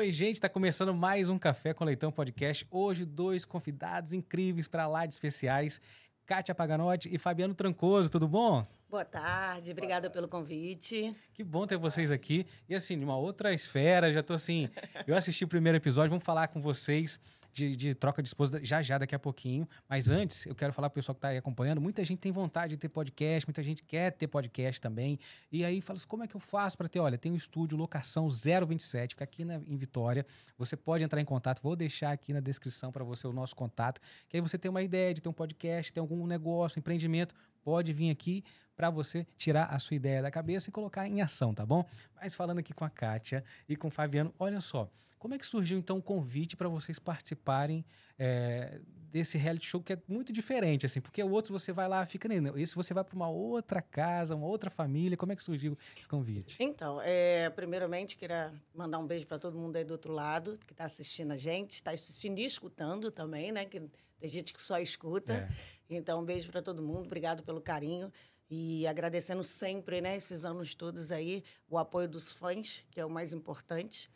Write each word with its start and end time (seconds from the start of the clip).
Oi, 0.00 0.10
gente, 0.10 0.36
está 0.36 0.48
começando 0.48 0.94
mais 0.94 1.28
um 1.28 1.38
Café 1.38 1.74
com 1.74 1.84
Leitão 1.84 2.10
podcast. 2.10 2.66
Hoje, 2.70 3.04
dois 3.04 3.44
convidados 3.44 4.14
incríveis 4.14 4.66
para 4.66 4.86
lá 4.86 5.04
de 5.04 5.12
especiais, 5.12 5.78
Kátia 6.24 6.54
Paganotti 6.54 7.14
e 7.14 7.18
Fabiano 7.18 7.52
Trancoso, 7.52 8.10
tudo 8.10 8.26
bom? 8.26 8.62
Boa 8.88 9.04
tarde, 9.04 9.72
obrigada 9.72 10.08
pelo 10.08 10.26
convite. 10.26 11.14
Que 11.34 11.44
bom 11.44 11.66
ter 11.66 11.76
vocês 11.76 12.10
aqui. 12.10 12.46
E 12.66 12.74
assim, 12.74 12.96
numa 12.96 13.18
outra 13.18 13.52
esfera, 13.52 14.10
já 14.10 14.22
tô 14.22 14.32
assim. 14.32 14.70
Eu 15.06 15.14
assisti 15.14 15.44
o 15.44 15.48
primeiro 15.48 15.76
episódio, 15.76 16.08
vamos 16.08 16.24
falar 16.24 16.48
com 16.48 16.62
vocês 16.62 17.20
de, 17.52 17.76
de, 17.76 17.94
troca 17.94 18.22
de 18.22 18.28
esposa 18.28 18.60
já 18.62 18.82
já 18.82 18.98
daqui 18.98 19.14
a 19.14 19.18
pouquinho. 19.18 19.68
Mas 19.88 20.08
antes, 20.08 20.46
eu 20.46 20.54
quero 20.54 20.72
falar 20.72 20.88
para 20.88 20.94
o 20.94 21.00
pessoal 21.00 21.14
que 21.14 21.18
está 21.18 21.28
aí 21.28 21.36
acompanhando. 21.36 21.80
Muita 21.80 22.04
gente 22.04 22.18
tem 22.18 22.32
vontade 22.32 22.70
de 22.70 22.76
ter 22.76 22.88
podcast, 22.88 23.46
muita 23.46 23.62
gente 23.62 23.82
quer 23.82 24.12
ter 24.12 24.26
podcast 24.26 24.80
também. 24.80 25.18
E 25.50 25.64
aí 25.64 25.80
fala 25.80 25.96
assim: 25.96 26.06
como 26.06 26.24
é 26.24 26.28
que 26.28 26.36
eu 26.36 26.40
faço 26.40 26.76
para 26.76 26.88
ter? 26.88 27.00
Olha, 27.00 27.18
tem 27.18 27.32
um 27.32 27.36
estúdio 27.36 27.76
locação 27.76 28.28
027, 28.28 29.14
fica 29.14 29.24
aqui 29.24 29.44
na, 29.44 29.56
em 29.56 29.76
Vitória. 29.76 30.26
Você 30.58 30.76
pode 30.76 31.04
entrar 31.04 31.20
em 31.20 31.24
contato, 31.24 31.62
vou 31.62 31.76
deixar 31.76 32.12
aqui 32.12 32.32
na 32.32 32.40
descrição 32.40 32.92
para 32.92 33.04
você 33.04 33.26
o 33.26 33.32
nosso 33.32 33.54
contato. 33.56 34.00
Que 34.28 34.36
aí 34.36 34.40
você 34.40 34.58
tem 34.58 34.70
uma 34.70 34.82
ideia 34.82 35.12
de 35.14 35.20
ter 35.20 35.28
um 35.28 35.32
podcast, 35.32 35.92
ter 35.92 36.00
algum 36.00 36.26
negócio, 36.26 36.78
empreendimento, 36.78 37.34
pode 37.62 37.92
vir 37.92 38.10
aqui 38.10 38.44
para 38.76 38.88
você 38.88 39.26
tirar 39.36 39.66
a 39.66 39.78
sua 39.78 39.94
ideia 39.94 40.22
da 40.22 40.30
cabeça 40.30 40.70
e 40.70 40.72
colocar 40.72 41.06
em 41.06 41.20
ação, 41.20 41.52
tá 41.52 41.66
bom? 41.66 41.84
Mas 42.16 42.34
falando 42.34 42.60
aqui 42.60 42.72
com 42.72 42.84
a 42.84 42.88
Kátia 42.88 43.44
e 43.68 43.76
com 43.76 43.88
o 43.88 43.90
Fabiano, 43.90 44.32
olha 44.38 44.60
só, 44.60 44.90
como 45.20 45.34
é 45.34 45.38
que 45.38 45.46
surgiu 45.46 45.78
então 45.78 45.98
o 45.98 46.02
convite 46.02 46.56
para 46.56 46.66
vocês 46.66 46.98
participarem 46.98 47.84
é, 48.18 48.80
desse 49.12 49.36
reality 49.36 49.66
show 49.66 49.82
que 49.82 49.92
é 49.92 49.98
muito 50.08 50.32
diferente, 50.32 50.86
assim, 50.86 50.98
porque 50.98 51.22
o 51.22 51.30
outro 51.30 51.52
você 51.52 51.72
vai 51.72 51.86
lá, 51.86 52.04
fica 52.06 52.26
nem, 52.26 52.40
esse 52.60 52.74
você 52.74 52.94
vai 52.94 53.04
para 53.04 53.14
uma 53.14 53.28
outra 53.28 53.82
casa, 53.82 54.34
uma 54.34 54.46
outra 54.46 54.70
família, 54.70 55.18
como 55.18 55.30
é 55.30 55.36
que 55.36 55.42
surgiu 55.42 55.76
esse 55.98 56.08
convite? 56.08 56.56
Então, 56.58 57.00
é, 57.02 57.50
primeiramente 57.50 58.16
queria 58.16 58.50
mandar 58.74 58.98
um 58.98 59.06
beijo 59.06 59.26
para 59.26 59.38
todo 59.38 59.58
mundo 59.58 59.76
aí 59.76 59.84
do 59.84 59.92
outro 59.92 60.12
lado 60.12 60.58
que 60.66 60.72
está 60.72 60.86
assistindo 60.86 61.32
a 61.32 61.36
gente, 61.36 61.72
está 61.72 61.90
assistindo 61.90 62.38
e 62.38 62.44
escutando 62.44 63.10
também, 63.10 63.52
né? 63.52 63.66
Que 63.66 63.82
tem 64.18 64.28
gente 64.28 64.54
que 64.54 64.62
só 64.62 64.78
escuta. 64.78 65.34
É. 65.34 65.48
Então, 65.90 66.20
um 66.20 66.24
beijo 66.24 66.50
para 66.50 66.62
todo 66.62 66.82
mundo, 66.82 67.04
obrigado 67.04 67.42
pelo 67.42 67.60
carinho. 67.60 68.10
E 68.48 68.84
agradecendo 68.86 69.44
sempre, 69.44 70.00
né, 70.00 70.16
esses 70.16 70.44
anos 70.44 70.74
todos 70.74 71.12
aí, 71.12 71.44
o 71.68 71.78
apoio 71.78 72.08
dos 72.08 72.32
fãs, 72.32 72.84
que 72.90 73.00
é 73.00 73.04
o 73.04 73.10
mais 73.10 73.32
importante. 73.32 74.10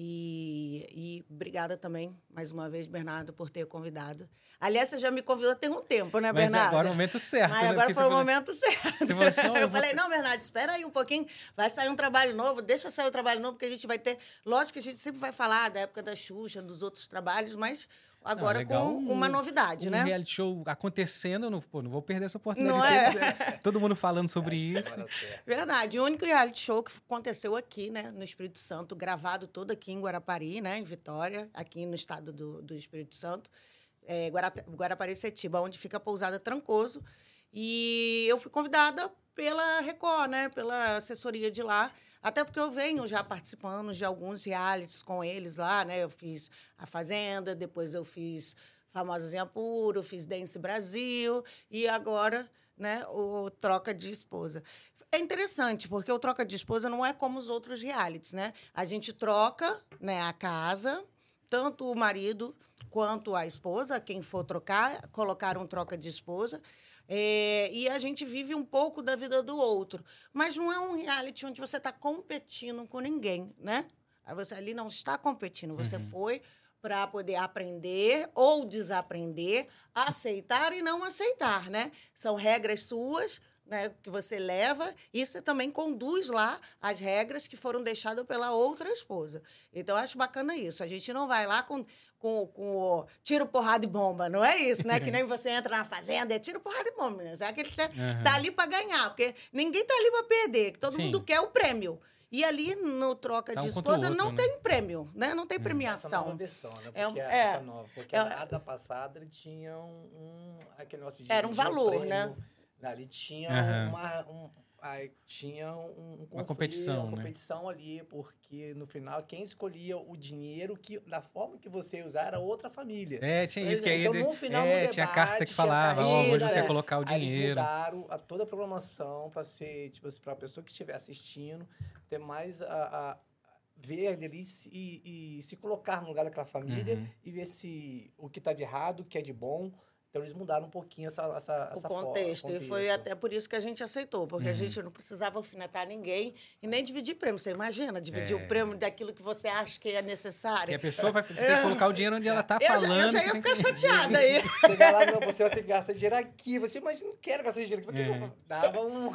E, 0.00 0.86
e 0.92 1.26
obrigada 1.28 1.76
também, 1.76 2.16
mais 2.30 2.52
uma 2.52 2.70
vez, 2.70 2.86
Bernardo, 2.86 3.32
por 3.32 3.50
ter 3.50 3.66
convidado. 3.66 4.28
Aliás, 4.60 4.88
você 4.88 4.98
já 4.98 5.10
me 5.10 5.22
convidou 5.22 5.56
tem 5.56 5.68
um 5.68 5.82
tempo, 5.82 6.20
né, 6.20 6.32
Bernardo? 6.32 6.52
Mas 6.52 6.68
agora 6.68 6.86
é 6.86 6.90
o 6.90 6.94
momento 6.94 7.18
certo. 7.18 7.50
Mas 7.50 7.62
né? 7.62 7.68
agora 7.70 7.86
foi 7.86 8.04
o 8.04 8.06
falou... 8.06 8.18
momento 8.18 8.54
certo. 8.54 9.02
Assim, 9.26 9.46
eu, 9.48 9.56
eu 9.58 9.68
falei, 9.68 9.94
não, 9.94 10.08
Bernardo, 10.08 10.40
espera 10.40 10.74
aí 10.74 10.84
um 10.84 10.90
pouquinho, 10.90 11.26
vai 11.56 11.68
sair 11.68 11.88
um 11.88 11.96
trabalho 11.96 12.32
novo, 12.32 12.62
deixa 12.62 12.92
sair 12.92 13.08
o 13.08 13.10
trabalho 13.10 13.40
novo, 13.40 13.54
porque 13.54 13.66
a 13.66 13.70
gente 13.70 13.88
vai 13.88 13.98
ter... 13.98 14.18
Lógico 14.46 14.74
que 14.74 14.78
a 14.78 14.82
gente 14.82 14.98
sempre 14.98 15.18
vai 15.18 15.32
falar 15.32 15.68
da 15.68 15.80
época 15.80 16.00
da 16.00 16.14
Xuxa, 16.14 16.62
dos 16.62 16.80
outros 16.80 17.08
trabalhos, 17.08 17.56
mas 17.56 17.88
agora 18.28 18.64
não, 18.64 19.04
com 19.06 19.12
uma 19.12 19.28
novidade, 19.28 19.88
um 19.88 19.90
né? 19.90 20.02
Um 20.02 20.06
reality 20.06 20.34
show 20.34 20.62
acontecendo, 20.66 21.50
não, 21.50 21.60
pô, 21.60 21.82
não 21.82 21.90
vou 21.90 22.02
perder 22.02 22.26
essa 22.26 22.38
oportunidade. 22.38 23.16
Não 23.16 23.24
é? 23.24 23.58
Todo 23.62 23.80
mundo 23.80 23.96
falando 23.96 24.28
sobre 24.28 24.56
isso. 24.56 24.96
Verdade. 25.46 25.98
O 25.98 26.04
único 26.04 26.24
reality 26.24 26.60
show 26.60 26.82
que 26.82 26.92
aconteceu 27.06 27.56
aqui, 27.56 27.90
né, 27.90 28.10
no 28.10 28.22
Espírito 28.22 28.58
Santo, 28.58 28.94
gravado 28.94 29.46
todo 29.46 29.70
aqui 29.70 29.92
em 29.92 30.00
Guarapari, 30.00 30.60
né, 30.60 30.78
em 30.78 30.84
Vitória, 30.84 31.48
aqui 31.54 31.86
no 31.86 31.94
estado 31.94 32.32
do, 32.32 32.62
do 32.62 32.74
Espírito 32.74 33.14
Santo, 33.14 33.50
é, 34.06 34.30
Guarapari 34.30 35.14
Setiba, 35.14 35.60
onde 35.60 35.78
fica 35.78 35.96
a 35.96 36.00
pousada 36.00 36.38
Trancoso. 36.38 37.02
E 37.52 38.26
eu 38.28 38.38
fui 38.38 38.50
convidada 38.50 39.10
pela 39.34 39.80
Record, 39.80 40.30
né, 40.30 40.48
pela 40.48 40.96
assessoria 40.96 41.50
de 41.50 41.62
lá, 41.62 41.90
até 42.22 42.44
porque 42.44 42.60
eu 42.60 42.70
venho 42.70 43.06
já 43.06 43.22
participando 43.22 43.92
de 43.92 44.04
alguns 44.04 44.44
realities 44.44 45.02
com 45.02 45.22
eles 45.22 45.56
lá, 45.56 45.84
né? 45.84 46.02
Eu 46.02 46.10
fiz 46.10 46.50
A 46.76 46.86
Fazenda, 46.86 47.54
depois 47.54 47.94
eu 47.94 48.04
fiz 48.04 48.56
Famosos 48.88 49.32
em 49.34 49.38
Apuro, 49.38 50.02
fiz 50.02 50.26
Dance 50.26 50.58
Brasil 50.58 51.44
e 51.70 51.86
agora, 51.86 52.50
né, 52.76 53.06
o 53.08 53.50
Troca 53.50 53.92
de 53.94 54.10
Esposa. 54.10 54.62
É 55.10 55.18
interessante, 55.18 55.88
porque 55.88 56.12
o 56.12 56.18
Troca 56.18 56.44
de 56.44 56.56
Esposa 56.56 56.88
não 56.88 57.04
é 57.04 57.12
como 57.12 57.38
os 57.38 57.48
outros 57.48 57.80
realities, 57.80 58.32
né? 58.32 58.52
A 58.74 58.84
gente 58.84 59.12
troca, 59.12 59.80
né, 60.00 60.20
a 60.22 60.32
casa, 60.32 61.02
tanto 61.48 61.90
o 61.90 61.94
marido 61.94 62.54
quanto 62.90 63.34
a 63.34 63.46
esposa, 63.46 64.00
quem 64.00 64.22
for 64.22 64.44
trocar, 64.44 65.08
colocar 65.08 65.56
um 65.56 65.66
troca 65.66 65.96
de 65.96 66.08
esposa. 66.08 66.60
É, 67.08 67.70
e 67.72 67.88
a 67.88 67.98
gente 67.98 68.24
vive 68.26 68.54
um 68.54 68.64
pouco 68.64 69.00
da 69.00 69.16
vida 69.16 69.42
do 69.42 69.56
outro. 69.56 70.04
Mas 70.32 70.54
não 70.54 70.70
é 70.70 70.78
um 70.78 70.94
reality 70.94 71.46
onde 71.46 71.60
você 71.60 71.78
está 71.78 71.90
competindo 71.90 72.86
com 72.86 73.00
ninguém, 73.00 73.54
né? 73.58 73.86
Você 74.34 74.54
ali 74.54 74.74
não 74.74 74.88
está 74.88 75.16
competindo, 75.16 75.74
você 75.74 75.96
uhum. 75.96 76.10
foi 76.10 76.42
para 76.82 77.06
poder 77.06 77.36
aprender 77.36 78.30
ou 78.34 78.64
desaprender, 78.64 79.68
aceitar 79.94 80.72
e 80.72 80.82
não 80.82 81.02
aceitar, 81.02 81.70
né? 81.70 81.90
São 82.14 82.34
regras 82.34 82.82
suas, 82.82 83.40
né, 83.68 83.92
que 84.02 84.10
você 84.10 84.38
leva, 84.38 84.92
e 85.12 85.24
você 85.24 85.42
também 85.42 85.70
conduz 85.70 86.28
lá 86.28 86.58
as 86.80 86.98
regras 86.98 87.46
que 87.46 87.56
foram 87.56 87.82
deixadas 87.82 88.24
pela 88.24 88.50
outra 88.52 88.90
esposa. 88.90 89.42
Então, 89.72 89.96
eu 89.96 90.02
acho 90.02 90.16
bacana 90.16 90.56
isso. 90.56 90.82
A 90.82 90.86
gente 90.86 91.12
não 91.12 91.28
vai 91.28 91.46
lá 91.46 91.62
com, 91.62 91.84
com, 92.18 92.46
com 92.46 92.76
o 92.76 93.06
tiro, 93.22 93.46
porrada 93.46 93.84
e 93.84 93.88
bomba. 93.88 94.28
Não 94.28 94.44
é 94.44 94.56
isso, 94.56 94.86
né? 94.88 94.98
que 94.98 95.10
nem 95.10 95.24
você 95.28 95.50
entra 95.50 95.76
na 95.76 95.84
fazenda, 95.84 96.34
é 96.34 96.38
tiro, 96.38 96.60
porrada 96.60 96.88
e 96.88 96.96
bomba. 96.96 97.22
Né? 97.22 97.34
É 97.38 97.52
que 97.52 97.64
tá, 97.76 97.84
uhum. 97.84 98.22
tá 98.24 98.34
ali 98.34 98.50
para 98.50 98.66
ganhar, 98.66 99.08
porque 99.10 99.34
ninguém 99.52 99.84
tá 99.84 99.94
ali 99.94 100.10
para 100.10 100.24
perder, 100.24 100.76
todo 100.78 100.96
Sim. 100.96 101.04
mundo 101.04 101.22
quer 101.22 101.40
o 101.40 101.48
prêmio. 101.48 102.00
E 102.30 102.44
ali 102.44 102.74
no 102.76 103.14
troca 103.14 103.54
tá 103.54 103.60
um 103.60 103.62
de 103.62 103.70
esposa 103.70 104.10
outro, 104.10 104.22
não 104.22 104.32
né? 104.32 104.36
tem 104.36 104.58
prêmio, 104.58 105.10
né? 105.14 105.32
Não 105.34 105.46
tem 105.46 105.58
hum. 105.58 105.62
premiação. 105.62 106.10
Essa 106.10 106.24
nova 106.26 106.36
versão, 106.36 106.70
né? 106.70 106.90
É 106.92 107.04
porque 107.06 107.20
é, 107.20 107.38
essa 107.38 107.60
nova. 107.60 107.88
Porque 107.94 108.16
é, 108.16 108.18
a 108.18 108.44
da 108.44 108.60
passada 108.60 109.18
ele 109.18 109.30
tinha 109.30 109.74
um, 109.78 110.10
um 110.14 110.58
aquele 110.76 111.02
nosso 111.02 111.24
Era 111.26 111.48
um 111.48 111.52
valor, 111.52 112.04
né? 112.04 112.34
Ali 112.82 113.06
tinha 113.06 113.50
uhum. 113.50 113.88
uma, 113.88 114.28
um, 114.28 114.50
Aí 114.80 115.10
tinha 115.26 115.74
um, 115.74 116.22
um 116.22 116.28
uma 116.30 116.44
competição, 116.44 117.02
uma 117.02 117.10
né? 117.10 117.16
competição 117.16 117.68
ali, 117.68 118.00
porque 118.04 118.74
no 118.74 118.86
final 118.86 119.20
quem 119.24 119.42
escolhia 119.42 119.98
o 119.98 120.16
dinheiro 120.16 120.76
que 120.76 121.00
da 121.00 121.20
forma 121.20 121.58
que 121.58 121.68
você 121.68 121.96
ia 121.96 122.06
usar 122.06 122.28
era 122.28 122.38
outra 122.38 122.70
família. 122.70 123.18
É, 123.20 123.44
tinha 123.48 123.70
isso 123.72 123.82
que 123.82 123.88
aí 123.88 124.06
então, 124.06 124.14
no 124.14 124.32
final 124.34 124.64
é, 124.64 124.76
debate, 124.76 124.92
tinha 124.92 125.06
a 125.06 125.08
carta 125.08 125.44
que 125.44 125.52
falava, 125.52 126.06
ó, 126.06 126.22
oh, 126.22 126.30
hoje 126.30 126.48
você 126.48 126.60
ia 126.60 126.66
colocar 126.66 126.98
o 126.98 127.04
dinheiro. 127.04 127.28
Aí 127.28 127.36
eles 127.36 127.48
mudaram 127.48 128.06
a 128.08 128.18
toda 128.18 128.44
a 128.44 128.46
programação 128.46 129.28
para 129.30 129.42
ser, 129.42 129.90
tipo 129.90 130.06
assim, 130.06 130.20
para 130.20 130.34
a 130.34 130.36
pessoa 130.36 130.62
que 130.62 130.70
estiver 130.70 130.94
assistindo 130.94 131.68
ter 132.08 132.18
mais 132.18 132.62
a, 132.62 133.10
a 133.10 133.18
ver 133.76 134.08
ali 134.08 134.42
e, 134.70 135.38
e, 135.38 135.42
se 135.42 135.56
colocar 135.56 136.02
no 136.02 136.08
lugar 136.08 136.24
daquela 136.24 136.46
família 136.46 136.96
uhum. 136.96 137.08
e 137.24 137.30
ver 137.32 137.46
se 137.46 138.12
o 138.16 138.28
que 138.28 138.38
está 138.38 138.52
de 138.52 138.62
errado, 138.62 139.00
o 139.00 139.04
que 139.04 139.18
é 139.18 139.22
de 139.22 139.32
bom 139.32 139.72
então 140.10 140.22
eles 140.22 140.32
mudaram 140.32 140.66
um 140.66 140.70
pouquinho 140.70 141.08
essa, 141.08 141.22
essa, 141.36 141.70
o 141.70 141.78
essa 141.78 141.88
contexto. 141.88 142.42
Forma, 142.42 142.56
E 142.56 142.66
foi 142.66 142.90
até 142.90 143.14
por 143.14 143.30
isso 143.30 143.46
que 143.46 143.54
a 143.54 143.60
gente 143.60 143.82
aceitou, 143.84 144.26
porque 144.26 144.46
uhum. 144.46 144.50
a 144.50 144.54
gente 144.54 144.82
não 144.82 144.90
precisava 144.90 145.38
alfinetar 145.38 145.86
ninguém 145.86 146.32
e 146.62 146.66
nem 146.66 146.82
dividir 146.82 147.14
prêmio. 147.14 147.38
Você 147.38 147.50
imagina, 147.50 148.00
dividir 148.00 148.32
é. 148.32 148.42
o 148.42 148.48
prêmio 148.48 148.76
daquilo 148.76 149.12
que 149.12 149.22
você 149.22 149.48
acha 149.48 149.78
que 149.78 149.90
é 149.90 150.00
necessário. 150.00 150.68
Que 150.68 150.74
a 150.74 150.78
pessoa 150.78 151.12
vai 151.12 151.22
você 151.22 151.44
é. 151.44 151.60
colocar 151.60 151.88
o 151.88 151.92
dinheiro 151.92 152.16
onde 152.16 152.26
ela 152.26 152.40
está 152.40 152.58
falando. 152.58 152.86
Já, 152.86 153.02
eu 153.02 153.08
já 153.10 153.24
ia 153.24 153.32
ficar 153.34 153.52
que... 153.52 153.56
chateada 153.56 154.18
aí. 154.18 154.42
Chegar 154.64 154.92
lá, 154.92 155.06
não, 155.06 155.20
você 155.20 155.42
vai 155.42 155.52
ter 155.52 155.62
que 155.62 155.68
gastar 155.68 155.92
dinheiro 155.92 156.16
aqui. 156.16 156.58
Você, 156.58 156.80
mas 156.80 157.02
não 157.02 157.14
quero 157.20 157.44
gastar 157.44 157.60
dinheiro 157.60 157.90
aqui. 157.90 158.00
É. 158.00 158.30
Dava 158.46 158.80
um... 158.80 159.12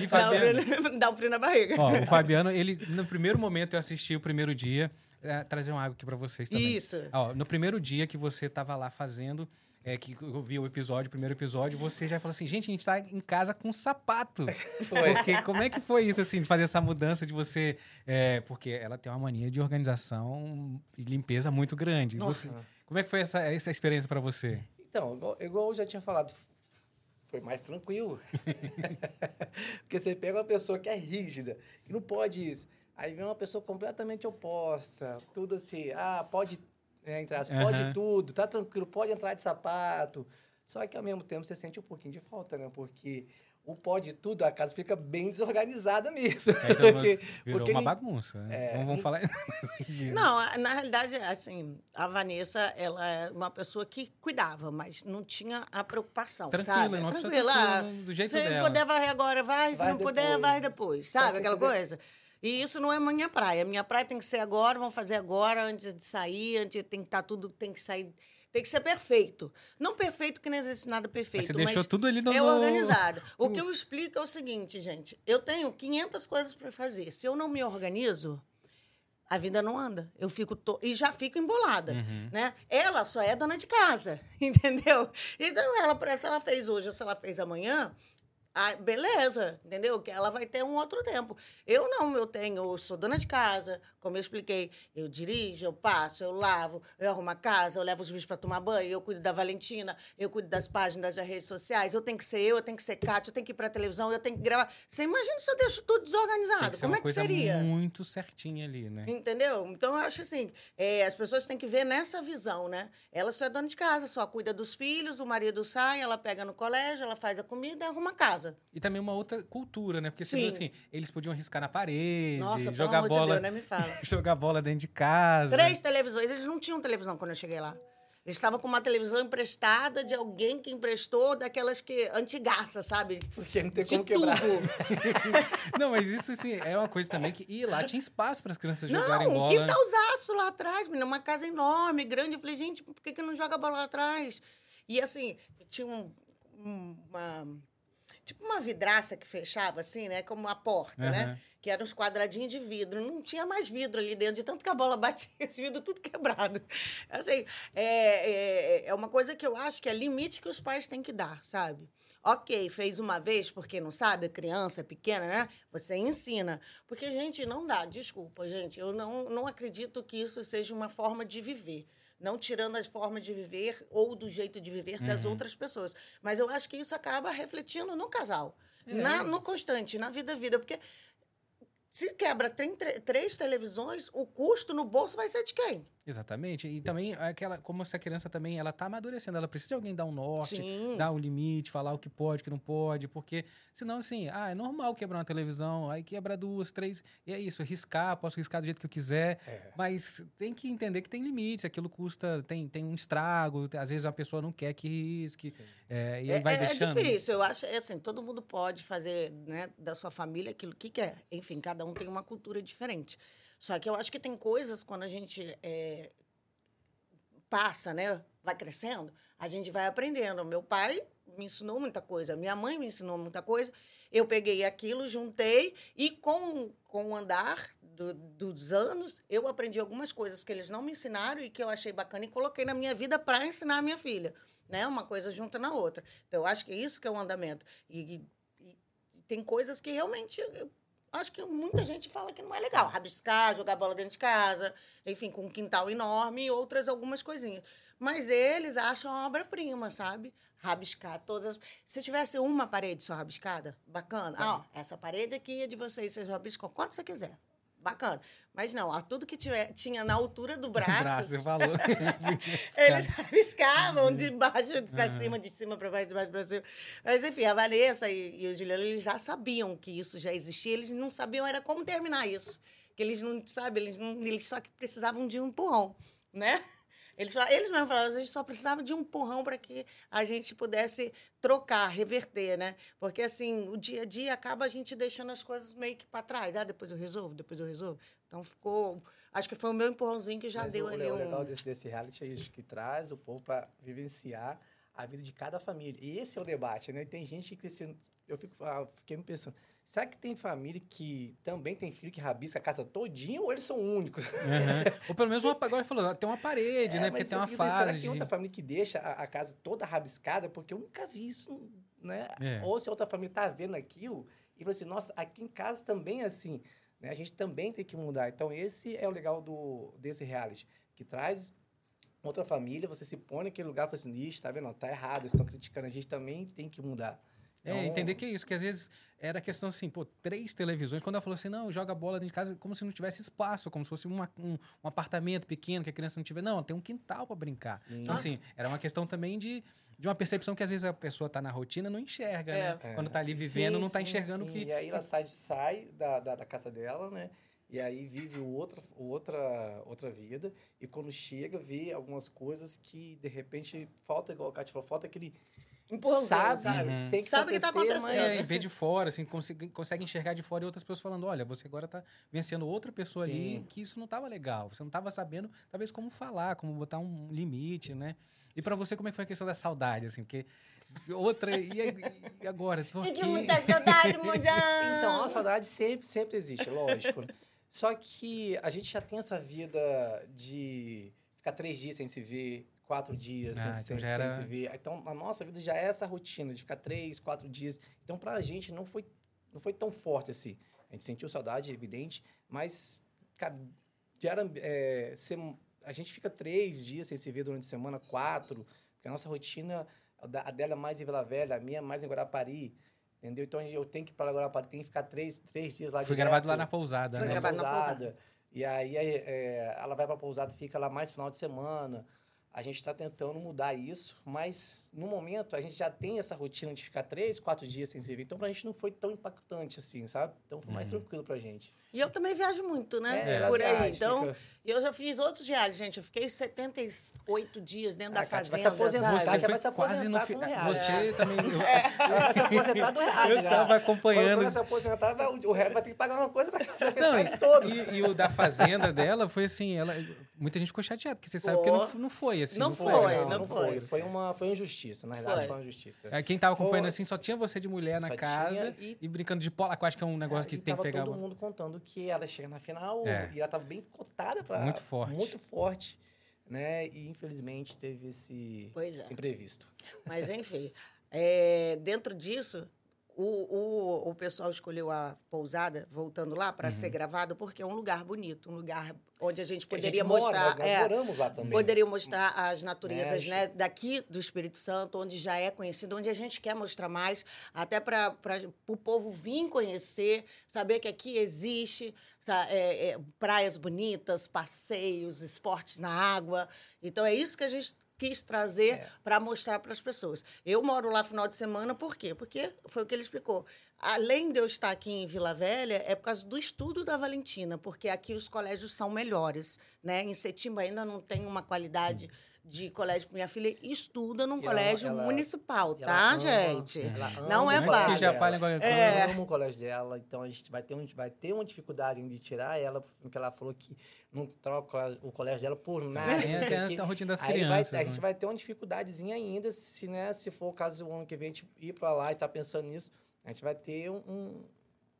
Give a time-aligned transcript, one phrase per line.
[0.00, 0.60] E Fabiano...
[0.98, 1.74] Dá um frio na barriga.
[1.76, 4.92] Ó, o Fabiano, ele, no primeiro momento eu assisti o primeiro dia,
[5.24, 6.76] é, trazer uma água aqui para vocês também.
[6.76, 7.02] Isso.
[7.12, 9.48] Ó, no primeiro dia que você estava lá fazendo
[9.86, 12.72] é, que eu vi o episódio, o primeiro episódio, você já falou assim, gente, a
[12.72, 14.44] gente tá em casa com sapato.
[14.84, 15.14] Foi.
[15.14, 17.78] Porque como é que foi isso, assim, de fazer essa mudança de você...
[18.04, 22.18] É, porque ela tem uma mania de organização e limpeza muito grande.
[22.18, 22.50] Você,
[22.84, 24.60] como é que foi essa, essa experiência para você?
[24.90, 26.34] Então, igual, igual eu já tinha falado,
[27.28, 28.20] foi mais tranquilo.
[29.86, 32.66] porque você pega uma pessoa que é rígida, que não pode isso.
[32.96, 36.58] Aí vem uma pessoa completamente oposta, tudo assim, ah, pode
[37.06, 37.60] né, entre as, uhum.
[37.60, 40.26] pode tudo, tá tranquilo, pode entrar de sapato.
[40.66, 42.68] Só que ao mesmo tempo você sente um pouquinho de falta, né?
[42.74, 43.28] Porque
[43.64, 46.52] o pode tudo, a casa fica bem desorganizada mesmo.
[46.52, 48.42] É, então, porque, virou porque uma bagunça.
[48.42, 48.72] Né?
[48.72, 49.20] É, vamos falar.
[50.12, 55.64] não, na realidade, assim, a Vanessa, ela é uma pessoa que cuidava, mas não tinha
[55.70, 56.96] a preocupação, tranquila, sabe?
[56.98, 58.68] Uma tranquila, tranquila do jeito se dela.
[58.68, 60.16] puder varrer agora, vai, se vai não depois.
[60.16, 61.38] puder, vai depois, sabe?
[61.38, 61.98] Aquela coisa.
[62.46, 63.64] E isso não é minha praia.
[63.64, 67.06] Minha praia tem que ser agora, vamos fazer agora, antes de sair, antes tem que
[67.06, 68.14] estar tá tudo, tem que sair
[68.52, 69.52] tem que ser perfeito.
[69.78, 71.42] Não perfeito que não existe nada perfeito.
[71.42, 72.32] Mas você deixou mas tudo ali no...
[72.32, 73.20] É organizado.
[73.36, 75.20] O que eu explico é o seguinte, gente.
[75.26, 77.10] Eu tenho 500 coisas para fazer.
[77.10, 78.40] Se eu não me organizo,
[79.28, 80.10] a vida não anda.
[80.18, 80.78] Eu fico to...
[80.82, 82.30] e já fico embolada, uhum.
[82.32, 82.54] né?
[82.70, 85.10] Ela só é dona de casa, entendeu?
[85.38, 87.94] Então ela, se ela fez hoje ou se ela fez amanhã,
[88.58, 90.00] ah, beleza, entendeu?
[90.00, 91.36] Que ela vai ter um outro tempo.
[91.66, 95.74] Eu não, eu tenho, eu sou dona de casa, como eu expliquei, eu dirijo, eu
[95.74, 99.02] passo, eu lavo, eu arrumo a casa, eu levo os bichos para tomar banho, eu
[99.02, 102.56] cuido da Valentina, eu cuido das páginas das redes sociais, eu tenho que ser eu,
[102.56, 104.72] eu tenho que ser Kátia, eu tenho que ir para televisão, eu tenho que gravar.
[104.88, 107.58] Você imagina se eu deixo tudo desorganizado, como é que seria?
[107.58, 109.04] muito certinha ali, né?
[109.06, 109.66] Entendeu?
[109.66, 112.88] Então eu acho assim, é, as pessoas têm que ver nessa visão, né?
[113.12, 116.42] Ela só é dona de casa, só cuida dos filhos, o marido sai, ela pega
[116.42, 118.56] no colégio, ela faz a comida e arruma a casa casa.
[118.72, 120.10] E também uma outra cultura, né?
[120.10, 123.36] Porque você viu assim, eles podiam arriscar na parede, Nossa, jogar bola.
[123.36, 123.98] De Deus, me fala.
[124.02, 125.56] jogar bola dentro de casa.
[125.56, 126.30] Três televisões.
[126.30, 127.76] Eles não tinham televisão quando eu cheguei lá.
[128.24, 132.10] Eles estavam com uma televisão emprestada de alguém que emprestou, daquelas que.
[132.12, 133.20] antigaça, sabe?
[133.36, 134.40] Porque não tem de como quebrar.
[135.78, 137.46] não, mas isso assim, é uma coisa também que.
[137.48, 139.52] E lá tinha espaço para as crianças não, jogarem bola.
[139.52, 142.34] Não, quintalzaço lá atrás, menina, uma casa enorme, grande.
[142.34, 144.42] Eu falei, gente, por que, que não joga bola lá atrás?
[144.88, 145.36] E assim,
[145.68, 146.12] tinha um,
[146.64, 147.46] uma
[148.26, 150.22] tipo uma vidraça que fechava assim, né?
[150.22, 151.10] Como uma porta, uhum.
[151.10, 151.40] né?
[151.62, 153.00] Que eram uns quadradinhos de vidro.
[153.00, 156.00] Não tinha mais vidro ali dentro, de tanto que a bola batia, esse vidro tudo
[156.00, 156.60] quebrado.
[157.08, 160.86] Assim, é, é, é uma coisa que eu acho que é limite que os pais
[160.88, 161.88] têm que dar, sabe?
[162.22, 165.48] Ok, fez uma vez porque não sabe, criança pequena, né?
[165.70, 166.60] Você ensina.
[166.84, 168.80] Porque, gente, não dá, desculpa, gente.
[168.80, 171.86] Eu não, não acredito que isso seja uma forma de viver
[172.18, 175.32] não tirando as formas de viver ou do jeito de viver das uhum.
[175.32, 175.94] outras pessoas.
[176.22, 178.94] Mas eu acho que isso acaba refletindo no casal, é.
[178.94, 180.78] na, no constante, na vida vida, porque
[181.96, 182.54] se quebra
[183.06, 185.82] três televisões, o custo no bolso vai ser de quem?
[186.06, 186.68] Exatamente.
[186.68, 190.04] E também aquela, como essa criança também, ela tá amadurecendo, ela precisa de alguém dar
[190.04, 190.94] um norte, Sim.
[190.98, 194.50] dar um limite, falar o que pode, o que não pode, porque senão assim, ah,
[194.50, 198.60] é normal quebrar uma televisão, aí quebra duas, três, e é isso, riscar, posso riscar
[198.60, 199.72] do jeito que eu quiser, é.
[199.74, 204.04] mas tem que entender que tem limites, aquilo custa, tem, tem um estrago, às vezes
[204.04, 205.52] a pessoa não quer que risque,
[205.88, 206.98] é, e aí vai é, é deixando.
[206.98, 210.74] É difícil, eu acho, é assim, todo mundo pode fazer, né, da sua família aquilo
[210.74, 213.18] que quer, enfim, cada um tem uma cultura diferente.
[213.58, 216.10] Só que eu acho que tem coisas quando a gente é,
[217.48, 218.22] passa, né?
[218.42, 220.44] Vai crescendo, a gente vai aprendendo.
[220.44, 221.02] Meu pai
[221.36, 223.72] me ensinou muita coisa, minha mãe me ensinou muita coisa.
[224.12, 230.12] Eu peguei aquilo, juntei e com, com o andar do, dos anos, eu aprendi algumas
[230.12, 232.94] coisas que eles não me ensinaram e que eu achei bacana e coloquei na minha
[232.94, 234.34] vida para ensinar a minha filha.
[234.68, 234.86] Né?
[234.86, 236.04] Uma coisa junta na outra.
[236.28, 237.64] Então, eu acho que é isso que é o andamento.
[237.88, 238.16] E,
[238.60, 238.76] e,
[239.16, 240.40] e tem coisas que realmente
[241.12, 242.88] acho que muita gente fala que não é legal.
[242.88, 244.74] Rabiscar, jogar bola dentro de casa,
[245.04, 247.62] enfim, com um quintal enorme e outras algumas coisinhas.
[247.98, 250.34] Mas eles acham obra-prima, sabe?
[250.58, 251.58] Rabiscar todas.
[251.86, 254.36] Se tivesse uma parede só rabiscada, bacana.
[254.38, 257.38] Ah, ó, essa parede aqui é de vocês, vocês rabiscam quanto você quiser
[257.86, 258.20] bacana.
[258.52, 261.02] Mas não, a tudo que tiver, tinha na altura do braço.
[261.02, 261.68] braço falou.
[262.76, 265.18] eles riscavam de baixo para uhum.
[265.18, 266.62] cima, de cima para baixo, de baixo para cima.
[267.04, 270.72] Mas, enfim, a Vanessa e, e o Juliano eles já sabiam que isso já existia,
[270.72, 272.58] eles não sabiam era como terminar isso.
[272.96, 275.94] Que eles não, sabe, eles, não, eles só que precisavam de um empurrão,
[276.32, 276.64] né?
[277.16, 280.54] Eles, eles mesmo falaram, a gente só precisava de um empurrão para que a gente
[280.54, 282.76] pudesse trocar, reverter, né?
[282.98, 286.22] Porque, assim, o dia a dia acaba a gente deixando as coisas meio que para
[286.22, 286.54] trás.
[286.56, 287.98] Ah, depois eu resolvo, depois eu resolvo.
[288.26, 289.02] Então, ficou...
[289.32, 291.18] Acho que foi o meu empurrãozinho que já Mas deu o, ali o um...
[291.18, 294.60] legal desse, desse reality é isso, que traz o povo para vivenciar
[294.96, 296.00] a vida de cada família.
[296.02, 297.04] E esse é o debate, né?
[297.04, 297.66] Tem gente que...
[298.26, 299.54] Eu fico, ah, fiquei me pensando
[299.86, 303.62] Será que tem família que também tem filho que rabisca a casa todinha ou eles
[303.62, 304.26] são únicos?
[304.26, 304.98] Uhum.
[305.08, 307.10] ou pelo menos uma, agora falou, tem uma parede, é, né?
[307.10, 307.76] Porque tem uma fase.
[307.78, 310.48] Será que tem outra família que deixa a, a, casa toda rabiscada?
[310.48, 311.70] Porque eu nunca vi isso,
[312.02, 312.26] né?
[312.40, 312.60] É.
[312.64, 314.26] Ou se a outra família tá vendo aquilo
[314.56, 316.60] e fala assim, nossa, aqui em casa também é assim.
[317.00, 317.08] Né?
[317.08, 318.28] A gente também tem que mudar.
[318.28, 321.54] Então, esse é o legal do, desse reality, que traz
[322.26, 324.72] outra família, você se põe naquele lugar e fala assim, ixi, tá vendo?
[324.74, 327.20] Tá errado, eles estão criticando, a gente também tem que mudar.
[327.66, 327.84] É, então...
[327.84, 331.02] entender que é isso, que às vezes era questão assim, pô, três televisões.
[331.02, 333.70] Quando ela falou assim, não, joga bola dentro de casa como se não tivesse espaço,
[333.70, 336.42] como se fosse uma, um, um, apartamento pequeno que a criança não tiver.
[336.42, 337.78] Não, tem um quintal para brincar.
[337.80, 338.02] Sim.
[338.02, 339.64] Então, assim, era uma questão também de,
[339.98, 342.54] de uma percepção que às vezes a pessoa tá na rotina não enxerga, é.
[342.54, 342.78] né?
[342.82, 342.94] É.
[342.94, 344.50] Quando tá ali vivendo, sim, não tá enxergando sim.
[344.52, 344.64] que.
[344.64, 347.30] E aí ela sai, sai da, da, da casa dela, né?
[347.68, 350.52] E aí vive outra, outra, outra vida.
[350.80, 355.06] E quando chega, vê algumas coisas que, de repente, falta, igual a Kátia falou, falta
[355.06, 355.34] aquele
[355.90, 356.90] Empurrãozinho, sabe, sabe?
[356.90, 357.08] Uhum.
[357.10, 358.10] tem que Sabe o que tá acontecendo.
[358.10, 358.48] É, mas...
[358.48, 361.68] vê de fora, assim, consegue, consegue enxergar de fora e outras pessoas falando: olha, você
[361.68, 363.66] agora tá vencendo outra pessoa ali Sim.
[363.68, 364.68] que isso não tava legal.
[364.68, 368.16] Você não tava sabendo, talvez, como falar, como botar um limite, né?
[368.56, 370.24] E pra você, como é que foi a questão da saudade, assim?
[370.24, 370.44] Porque
[371.14, 371.56] outra.
[371.56, 371.70] E,
[372.42, 372.84] e agora?
[372.84, 373.24] Tô aqui.
[373.24, 374.98] Muita saudade, mozão.
[374.98, 377.22] Então, a saudade sempre, sempre existe, lógico.
[377.76, 382.66] Só que a gente já tem essa vida de ficar três dias sem se ver,
[382.86, 384.70] quatro dias sem, Ah, sem- então sem era- se ver.
[384.74, 387.78] Então, a nossa vida já é essa rotina de ficar três, quatro dias.
[388.02, 389.04] Então, pra gente, não foi,
[389.52, 390.56] não foi tão forte assim.
[390.88, 393.02] A gente sentiu saudade, evidente, mas,
[393.36, 393.54] cara,
[394.22, 398.66] era, é, sem- a gente fica três dias sem se ver durante a semana, quatro,
[398.94, 399.86] porque a nossa rotina,
[400.18, 402.74] a dela é mais em Vila Velha, a minha é mais em Guarapari,
[403.26, 403.44] entendeu?
[403.44, 406.16] Então, eu tenho que ir para Guarapari, tenho que ficar três, três dias lá Foi
[406.16, 407.32] direto gravado lá na pousada, Foi né?
[407.32, 408.16] gravado na pousada.
[408.52, 412.06] E aí é, ela vai pra pousada e fica lá mais final de semana.
[412.58, 416.72] A gente está tentando mudar isso, mas no momento a gente já tem essa rotina
[416.72, 418.22] de ficar três, quatro dias sem se ver.
[418.22, 420.32] Então pra gente não foi tão impactante assim, sabe?
[420.46, 421.00] Então foi mais Uhum.
[421.00, 421.70] tranquilo pra gente.
[421.92, 423.36] E eu também viajo muito, né?
[423.36, 423.68] ela Por aí.
[423.76, 425.98] viaja, Então, fica- eu já fiz outros diários, gente.
[425.98, 428.68] Eu fiquei 78 dias dentro da Ah, cara, vai se fazenda.
[429.08, 429.20] aposentar?
[429.20, 430.42] Você vai se quase no aposentar final.
[430.42, 431.36] um real, Você também.
[431.38, 433.30] eu- Ela vai se aposentar do real.
[433.30, 434.40] Eu tava acompanhando.
[434.40, 437.12] Quando se aposentar, o resto vai ter que pagar uma coisa pra já fez Não,
[437.12, 437.76] quase todos.
[437.76, 439.94] e, e o da fazenda dela foi assim, ela,
[440.34, 442.58] muita gente ficou chateada, porque você sabe que não, não foi assim.
[442.58, 442.92] Não foi.
[442.92, 443.30] foi, assim.
[443.30, 443.80] não foi.
[443.80, 445.46] Foi uma, foi uma injustiça, na verdade, Foi.
[445.48, 446.08] foi uma injustiça.
[446.10, 446.88] É, Quem tava acompanhando Foi.
[446.88, 448.96] assim, só tinha você de mulher na Só casa e...
[449.00, 450.82] e- brincando de polo aquático, que é um negócio É, que e tem que tava
[450.82, 451.04] pegar.
[451.04, 453.30] todo uma- mundo contando que ela chega na final É.
[453.34, 455.12] e ela tava bem cotada para Muito forte.
[455.14, 455.98] muito forte,
[456.48, 456.86] né?
[456.88, 459.02] E infelizmente teve esse, Pois é.
[459.02, 459.68] esse imprevisto.
[460.04, 460.72] Mas, enfim,
[461.10, 462.68] é, dentro disso,
[463.16, 463.24] o,
[464.04, 466.72] o, o pessoal escolheu a pousada, voltando lá, para Uhum.
[466.72, 470.04] ser gravado, porque é um lugar bonito, um lugar onde a gente A gente poderia
[470.04, 470.58] mora, mostrar.
[470.58, 471.50] nós é, moramos lá também.
[471.50, 476.10] Poderia mostrar as naturezas Né, né, daqui do Espírito Santo, onde já é conhecido, onde
[476.10, 478.14] a gente quer mostrar mais, até para
[478.66, 481.94] o povo vir conhecer, saber que aqui existe
[482.50, 486.46] é, é, praias bonitas, passeios, esportes na água.
[486.82, 488.88] Então é isso que a gente quis trazer É.
[489.02, 490.24] para mostrar para as pessoas.
[490.44, 492.14] Eu moro lá final de semana, por quê?
[492.14, 493.44] Porque foi o que ele explicou.
[493.78, 497.58] Além de eu estar aqui em Vila Velha, é por causa do estudo da Valentina,
[497.58, 499.58] porque aqui os colégios são melhores.
[499.82, 500.02] Né?
[500.02, 502.08] Em Setimba ainda não tem uma qualidade
[502.48, 503.08] de colégio.
[503.12, 506.80] Minha filha estuda num E colégio ela- municipal, ela tá, ama- gente?
[506.80, 508.74] ela Não é o Antes colégio que já falem qualquer coisa.
[508.74, 508.98] É.
[509.00, 512.08] Ela ama o colégio dela, então a gente vai ter, um, vai ter uma dificuldade
[512.08, 513.76] de tirar ela, porque ela falou que
[514.12, 516.12] não troca o colégio dela por nada.
[516.12, 516.80] Até quê.
[516.80, 517.74] a rotina das Aí vai- crianças.
[517.74, 518.00] a gente né?
[518.00, 521.26] vai ter uma dificuldadezinha ainda, se, né, se for o caso o ano que vem
[521.26, 522.92] a gente ir para lá e tá pensando nisso,
[523.24, 523.96] a gente vai ter um...
[524.06, 524.44] um-